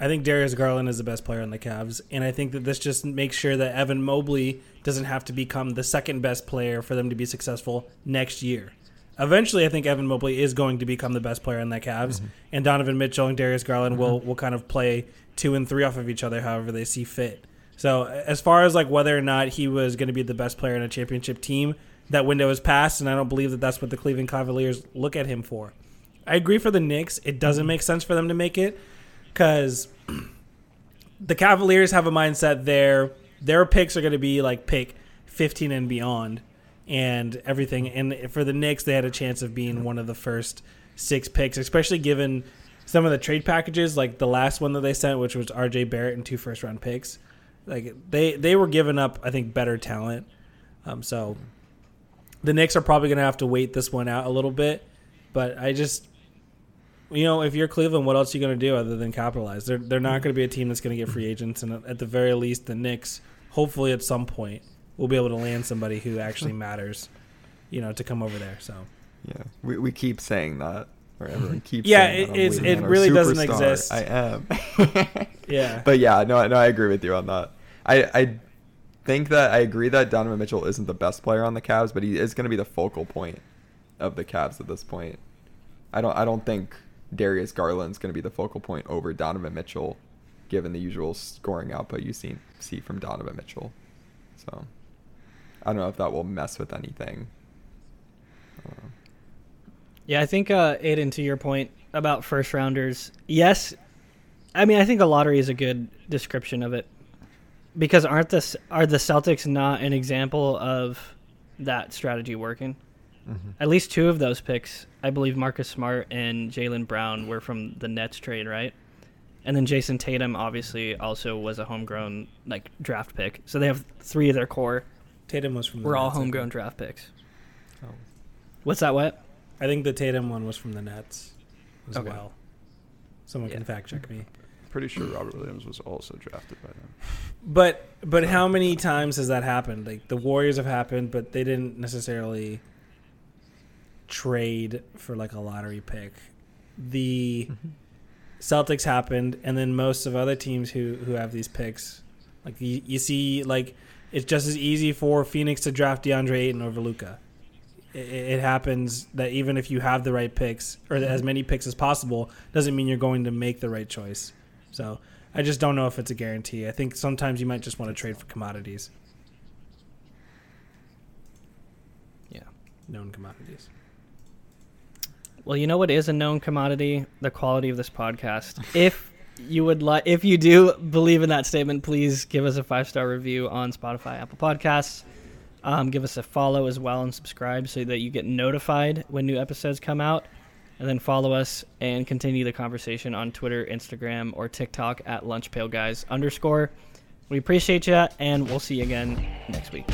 I 0.00 0.08
think 0.08 0.24
Darius 0.24 0.54
Garland 0.54 0.88
is 0.88 0.98
the 0.98 1.04
best 1.04 1.24
player 1.24 1.40
on 1.40 1.50
the 1.50 1.58
Cavs, 1.58 2.00
and 2.10 2.24
I 2.24 2.32
think 2.32 2.52
that 2.52 2.64
this 2.64 2.78
just 2.78 3.04
makes 3.04 3.36
sure 3.36 3.56
that 3.56 3.74
Evan 3.76 4.02
Mobley 4.02 4.60
doesn't 4.82 5.04
have 5.04 5.24
to 5.26 5.32
become 5.32 5.70
the 5.70 5.84
second 5.84 6.20
best 6.20 6.46
player 6.46 6.82
for 6.82 6.96
them 6.96 7.10
to 7.10 7.16
be 7.16 7.24
successful 7.24 7.88
next 8.04 8.42
year. 8.42 8.72
Eventually, 9.18 9.64
I 9.64 9.68
think 9.68 9.86
Evan 9.86 10.08
Mobley 10.08 10.42
is 10.42 10.52
going 10.52 10.78
to 10.78 10.86
become 10.86 11.12
the 11.12 11.20
best 11.20 11.44
player 11.44 11.60
on 11.60 11.68
the 11.68 11.78
Cavs, 11.78 12.16
mm-hmm. 12.16 12.26
and 12.52 12.64
Donovan 12.64 12.98
Mitchell 12.98 13.28
and 13.28 13.36
Darius 13.36 13.62
Garland 13.62 13.96
will 13.96 14.18
mm-hmm. 14.18 14.28
will 14.28 14.34
kind 14.34 14.54
of 14.54 14.66
play 14.66 15.06
two 15.36 15.54
and 15.54 15.68
three 15.68 15.84
off 15.84 15.96
of 15.96 16.08
each 16.08 16.24
other, 16.24 16.40
however 16.40 16.72
they 16.72 16.84
see 16.84 17.04
fit. 17.04 17.44
So, 17.76 18.04
as 18.04 18.40
far 18.40 18.64
as 18.64 18.74
like 18.74 18.88
whether 18.88 19.16
or 19.16 19.22
not 19.22 19.48
he 19.48 19.68
was 19.68 19.94
going 19.94 20.08
to 20.08 20.12
be 20.12 20.22
the 20.22 20.34
best 20.34 20.58
player 20.58 20.74
in 20.74 20.82
a 20.82 20.88
championship 20.88 21.40
team, 21.40 21.76
that 22.10 22.26
window 22.26 22.50
is 22.50 22.58
passed, 22.58 23.00
and 23.00 23.08
I 23.08 23.14
don't 23.14 23.28
believe 23.28 23.52
that 23.52 23.60
that's 23.60 23.80
what 23.80 23.90
the 23.90 23.96
Cleveland 23.96 24.28
Cavaliers 24.28 24.82
look 24.92 25.14
at 25.14 25.26
him 25.26 25.42
for. 25.42 25.72
I 26.26 26.34
agree 26.34 26.58
for 26.58 26.72
the 26.72 26.80
Knicks. 26.80 27.20
It 27.24 27.38
doesn't 27.38 27.62
mm-hmm. 27.62 27.68
make 27.68 27.82
sense 27.82 28.02
for 28.02 28.16
them 28.16 28.26
to 28.26 28.34
make 28.34 28.58
it 28.58 28.78
because 29.34 29.88
the 31.20 31.34
Cavaliers 31.34 31.90
have 31.90 32.06
a 32.06 32.10
mindset 32.10 32.64
there. 32.64 33.10
Their 33.42 33.66
picks 33.66 33.96
are 33.96 34.00
going 34.00 34.12
to 34.12 34.18
be 34.18 34.40
like 34.40 34.66
pick 34.66 34.94
15 35.26 35.72
and 35.72 35.88
beyond 35.88 36.40
and 36.86 37.42
everything. 37.44 37.88
And 37.88 38.30
for 38.30 38.44
the 38.44 38.52
Knicks, 38.52 38.84
they 38.84 38.94
had 38.94 39.04
a 39.04 39.10
chance 39.10 39.42
of 39.42 39.54
being 39.54 39.82
one 39.82 39.98
of 39.98 40.06
the 40.06 40.14
first 40.14 40.62
six 40.96 41.28
picks, 41.28 41.58
especially 41.58 41.98
given 41.98 42.44
some 42.86 43.04
of 43.04 43.10
the 43.10 43.18
trade 43.18 43.44
packages, 43.44 43.96
like 43.96 44.18
the 44.18 44.26
last 44.26 44.60
one 44.60 44.72
that 44.74 44.80
they 44.80 44.94
sent, 44.94 45.18
which 45.18 45.34
was 45.34 45.46
RJ 45.48 45.90
Barrett 45.90 46.14
and 46.14 46.24
two 46.24 46.36
first 46.36 46.62
round 46.62 46.80
picks. 46.80 47.18
Like 47.66 47.94
they, 48.10 48.36
they 48.36 48.54
were 48.54 48.68
giving 48.68 48.98
up, 48.98 49.18
I 49.24 49.30
think, 49.30 49.52
better 49.52 49.76
talent. 49.76 50.28
Um, 50.86 51.02
so 51.02 51.36
the 52.44 52.52
Knicks 52.52 52.76
are 52.76 52.82
probably 52.82 53.08
going 53.08 53.18
to 53.18 53.24
have 53.24 53.38
to 53.38 53.46
wait 53.46 53.72
this 53.72 53.90
one 53.90 54.06
out 54.06 54.26
a 54.26 54.30
little 54.30 54.52
bit. 54.52 54.86
But 55.32 55.58
I 55.58 55.72
just, 55.72 56.06
you 57.14 57.24
know, 57.24 57.42
if 57.42 57.54
you're 57.54 57.68
Cleveland, 57.68 58.06
what 58.06 58.16
else 58.16 58.34
are 58.34 58.38
you 58.38 58.44
going 58.44 58.58
to 58.58 58.66
do 58.66 58.76
other 58.76 58.96
than 58.96 59.12
capitalize? 59.12 59.66
They're 59.66 59.78
they're 59.78 60.00
not 60.00 60.22
going 60.22 60.34
to 60.34 60.38
be 60.38 60.44
a 60.44 60.48
team 60.48 60.68
that's 60.68 60.80
going 60.80 60.96
to 60.96 61.02
get 61.02 61.12
free 61.12 61.26
agents, 61.26 61.62
and 61.62 61.84
at 61.86 61.98
the 61.98 62.06
very 62.06 62.34
least, 62.34 62.66
the 62.66 62.74
Knicks, 62.74 63.20
hopefully 63.50 63.92
at 63.92 64.02
some 64.02 64.26
point, 64.26 64.62
will 64.96 65.08
be 65.08 65.16
able 65.16 65.28
to 65.30 65.36
land 65.36 65.64
somebody 65.66 65.98
who 65.98 66.18
actually 66.18 66.52
matters, 66.52 67.08
you 67.70 67.80
know, 67.80 67.92
to 67.92 68.04
come 68.04 68.22
over 68.22 68.38
there. 68.38 68.56
So 68.60 68.74
Yeah, 69.28 69.42
we 69.62 69.78
we 69.78 69.92
keep 69.92 70.20
saying 70.20 70.58
that, 70.58 70.88
or 71.20 71.28
everyone 71.28 71.60
keeps. 71.64 71.88
Yeah, 71.88 72.06
it- 72.08 72.30
it's- 72.30 72.58
it 72.58 72.80
really 72.82 73.10
doesn't 73.10 73.38
exist. 73.40 73.92
I 73.92 74.00
am. 74.02 74.46
yeah, 75.48 75.82
But 75.84 75.98
yeah, 75.98 76.24
no, 76.24 76.46
no, 76.46 76.56
I 76.56 76.66
agree 76.66 76.88
with 76.88 77.04
you 77.04 77.14
on 77.14 77.26
that. 77.26 77.52
I 77.86 78.04
I 78.14 78.38
think 79.04 79.28
that 79.28 79.50
I 79.50 79.58
agree 79.58 79.88
that 79.90 80.10
Donovan 80.10 80.38
Mitchell 80.38 80.64
isn't 80.64 80.86
the 80.86 80.94
best 80.94 81.22
player 81.22 81.44
on 81.44 81.54
the 81.54 81.60
Cavs, 81.60 81.92
but 81.92 82.02
he 82.02 82.18
is 82.18 82.32
going 82.34 82.44
to 82.44 82.48
be 82.50 82.56
the 82.56 82.64
focal 82.64 83.04
point 83.04 83.38
of 84.00 84.16
the 84.16 84.24
Cavs 84.24 84.60
at 84.60 84.66
this 84.66 84.82
point. 84.82 85.18
I 85.92 86.00
don't 86.00 86.16
I 86.16 86.24
don't 86.24 86.44
think 86.44 86.74
Darius 87.14 87.52
Garland's 87.52 87.98
going 87.98 88.10
to 88.10 88.14
be 88.14 88.20
the 88.20 88.30
focal 88.30 88.60
point 88.60 88.86
over 88.88 89.12
Donovan 89.12 89.54
Mitchell, 89.54 89.96
given 90.48 90.72
the 90.72 90.80
usual 90.80 91.14
scoring 91.14 91.72
output 91.72 92.02
you 92.02 92.12
see 92.12 92.36
see 92.60 92.80
from 92.80 92.98
Donovan 92.98 93.36
Mitchell. 93.36 93.72
So 94.36 94.64
I 95.62 95.66
don't 95.72 95.76
know 95.76 95.88
if 95.88 95.96
that 95.96 96.12
will 96.12 96.24
mess 96.24 96.58
with 96.58 96.72
anything. 96.72 97.26
Uh, 98.66 98.88
Yeah, 100.06 100.20
I 100.20 100.26
think 100.26 100.50
uh, 100.50 100.76
Aidan, 100.80 101.10
to 101.12 101.22
your 101.22 101.36
point 101.36 101.70
about 101.92 102.24
first 102.24 102.52
rounders, 102.52 103.12
yes, 103.26 103.74
I 104.54 104.64
mean 104.64 104.78
I 104.80 104.84
think 104.84 105.00
a 105.00 105.06
lottery 105.06 105.38
is 105.38 105.48
a 105.48 105.54
good 105.54 105.88
description 106.08 106.62
of 106.62 106.72
it 106.74 106.86
because 107.76 108.04
aren't 108.04 108.28
the 108.30 108.56
are 108.70 108.86
the 108.86 108.98
Celtics 108.98 109.46
not 109.46 109.82
an 109.82 109.92
example 109.92 110.56
of 110.58 111.14
that 111.58 111.92
strategy 111.92 112.34
working? 112.34 112.76
Mm-hmm. 113.28 113.50
At 113.60 113.68
least 113.68 113.90
two 113.90 114.08
of 114.08 114.18
those 114.18 114.40
picks, 114.40 114.86
I 115.02 115.10
believe 115.10 115.36
Marcus 115.36 115.68
Smart 115.68 116.08
and 116.10 116.50
Jaylen 116.50 116.86
Brown 116.86 117.26
were 117.26 117.40
from 117.40 117.74
the 117.78 117.88
Nets 117.88 118.18
trade, 118.18 118.46
right? 118.46 118.74
And 119.46 119.56
then 119.56 119.66
Jayson 119.66 119.98
Tatum 119.98 120.36
obviously 120.36 120.96
also 120.96 121.36
was 121.38 121.58
a 121.58 121.64
homegrown 121.64 122.28
like 122.46 122.70
draft 122.82 123.14
pick. 123.14 123.40
So 123.46 123.58
they 123.58 123.66
have 123.66 123.84
three 124.00 124.28
of 124.28 124.34
their 124.34 124.46
core 124.46 124.84
Tatum 125.28 125.54
was 125.54 125.66
from. 125.66 125.82
The 125.82 125.88
were 125.88 125.96
all 125.96 126.06
Nets, 126.06 126.12
I 126.16 126.18
think. 126.20 126.24
homegrown 126.26 126.48
draft 126.50 126.76
picks. 126.78 127.10
oh. 127.82 127.88
What's 128.64 128.80
that? 128.80 128.94
What? 128.94 129.22
I 129.60 129.66
think 129.66 129.84
the 129.84 129.92
Tatum 129.92 130.28
one 130.30 130.46
was 130.46 130.56
from 130.56 130.72
the 130.72 130.82
Nets 130.82 131.32
as 131.88 131.96
Okay. 131.96 132.08
well. 132.08 132.32
Someone 133.26 133.50
can 133.50 133.64
fact 133.64 133.88
check 133.88 134.08
me. 134.10 134.24
Pretty 134.70 134.88
sure 134.88 135.06
Robert 135.06 135.34
Williams 135.36 135.64
was 135.64 135.80
also 135.80 136.16
drafted 136.18 136.60
by 136.62 136.68
them. 136.68 136.88
But 137.46 137.86
but 138.02 138.24
how 138.24 138.48
many 138.48 138.76
times 138.76 139.16
has 139.16 139.28
that 139.28 139.44
happened? 139.44 139.86
Like 139.86 140.08
the 140.08 140.16
Warriors 140.16 140.56
have 140.56 140.66
happened, 140.66 141.10
but 141.10 141.32
they 141.32 141.44
didn't 141.44 141.78
necessarily 141.78 142.60
trade 144.08 144.82
for 144.96 145.16
like 145.16 145.32
a 145.32 145.40
lottery 145.40 145.80
pick. 145.80 146.12
The 146.76 147.48
mm-hmm. 147.50 147.68
Celtics 148.40 148.84
happened, 148.84 149.40
and 149.42 149.56
then 149.56 149.74
most 149.74 150.06
of 150.06 150.14
other 150.14 150.36
teams 150.36 150.70
who 150.70 150.96
who 150.96 151.12
have 151.12 151.32
these 151.32 151.48
picks, 151.48 152.02
like 152.44 152.60
you, 152.60 152.82
you 152.84 152.98
see, 152.98 153.42
like 153.42 153.74
it's 154.12 154.24
just 154.24 154.46
as 154.46 154.56
easy 154.56 154.92
for 154.92 155.24
Phoenix 155.24 155.62
to 155.62 155.72
draft 155.72 156.04
DeAndre 156.04 156.36
Ayton 156.36 156.62
over 156.62 156.80
Luka. 156.80 157.18
It, 157.92 157.98
it 157.98 158.40
happens 158.40 159.06
that 159.14 159.30
even 159.30 159.56
if 159.56 159.70
you 159.70 159.80
have 159.80 160.04
the 160.04 160.12
right 160.12 160.32
picks 160.32 160.78
or 160.90 160.96
as 160.96 161.02
mm-hmm. 161.02 161.26
many 161.26 161.42
picks 161.42 161.66
as 161.66 161.74
possible, 161.74 162.30
doesn't 162.52 162.76
mean 162.76 162.86
you're 162.86 162.96
going 162.96 163.24
to 163.24 163.30
make 163.30 163.60
the 163.60 163.70
right 163.70 163.88
choice. 163.88 164.32
So 164.70 165.00
I 165.34 165.42
just 165.42 165.58
don't 165.58 165.74
know 165.74 165.86
if 165.86 165.98
it's 165.98 166.10
a 166.10 166.14
guarantee. 166.14 166.68
I 166.68 166.70
think 166.70 166.94
sometimes 166.94 167.40
you 167.40 167.46
might 167.46 167.60
just 167.60 167.78
want 167.78 167.90
to 167.90 167.94
trade 167.94 168.16
for 168.16 168.26
commodities, 168.26 168.90
Yeah. 172.30 172.42
known 172.88 173.10
commodities. 173.10 173.68
Well, 175.44 175.58
you 175.58 175.66
know 175.66 175.76
what 175.76 175.90
is 175.90 176.08
a 176.08 176.12
known 176.12 176.40
commodity? 176.40 177.04
The 177.20 177.30
quality 177.30 177.68
of 177.68 177.76
this 177.76 177.90
podcast. 177.90 178.64
If 178.74 179.12
you 179.38 179.64
would 179.64 179.82
like, 179.82 180.04
if 180.06 180.24
you 180.24 180.38
do 180.38 180.72
believe 180.72 181.22
in 181.22 181.28
that 181.28 181.44
statement, 181.44 181.82
please 181.82 182.24
give 182.24 182.46
us 182.46 182.56
a 182.56 182.64
five 182.64 182.88
star 182.88 183.06
review 183.06 183.48
on 183.50 183.70
Spotify, 183.72 184.20
Apple 184.22 184.38
Podcasts. 184.38 185.02
Um, 185.62 185.90
give 185.90 186.02
us 186.02 186.16
a 186.16 186.22
follow 186.22 186.66
as 186.66 186.78
well 186.78 187.02
and 187.02 187.14
subscribe 187.14 187.68
so 187.68 187.84
that 187.84 187.98
you 187.98 188.10
get 188.10 188.24
notified 188.24 189.04
when 189.08 189.26
new 189.26 189.38
episodes 189.38 189.80
come 189.80 190.00
out. 190.00 190.24
And 190.78 190.88
then 190.88 190.98
follow 190.98 191.32
us 191.32 191.64
and 191.80 192.06
continue 192.06 192.42
the 192.44 192.52
conversation 192.52 193.14
on 193.14 193.30
Twitter, 193.30 193.64
Instagram, 193.64 194.32
or 194.34 194.48
TikTok 194.48 195.02
at 195.06 195.24
lunchpailguys 195.24 196.04
underscore. 196.08 196.70
We 197.28 197.38
appreciate 197.38 197.86
you, 197.86 198.06
and 198.18 198.48
we'll 198.48 198.60
see 198.60 198.76
you 198.76 198.82
again 198.82 199.24
next 199.48 199.72
week. 199.72 199.86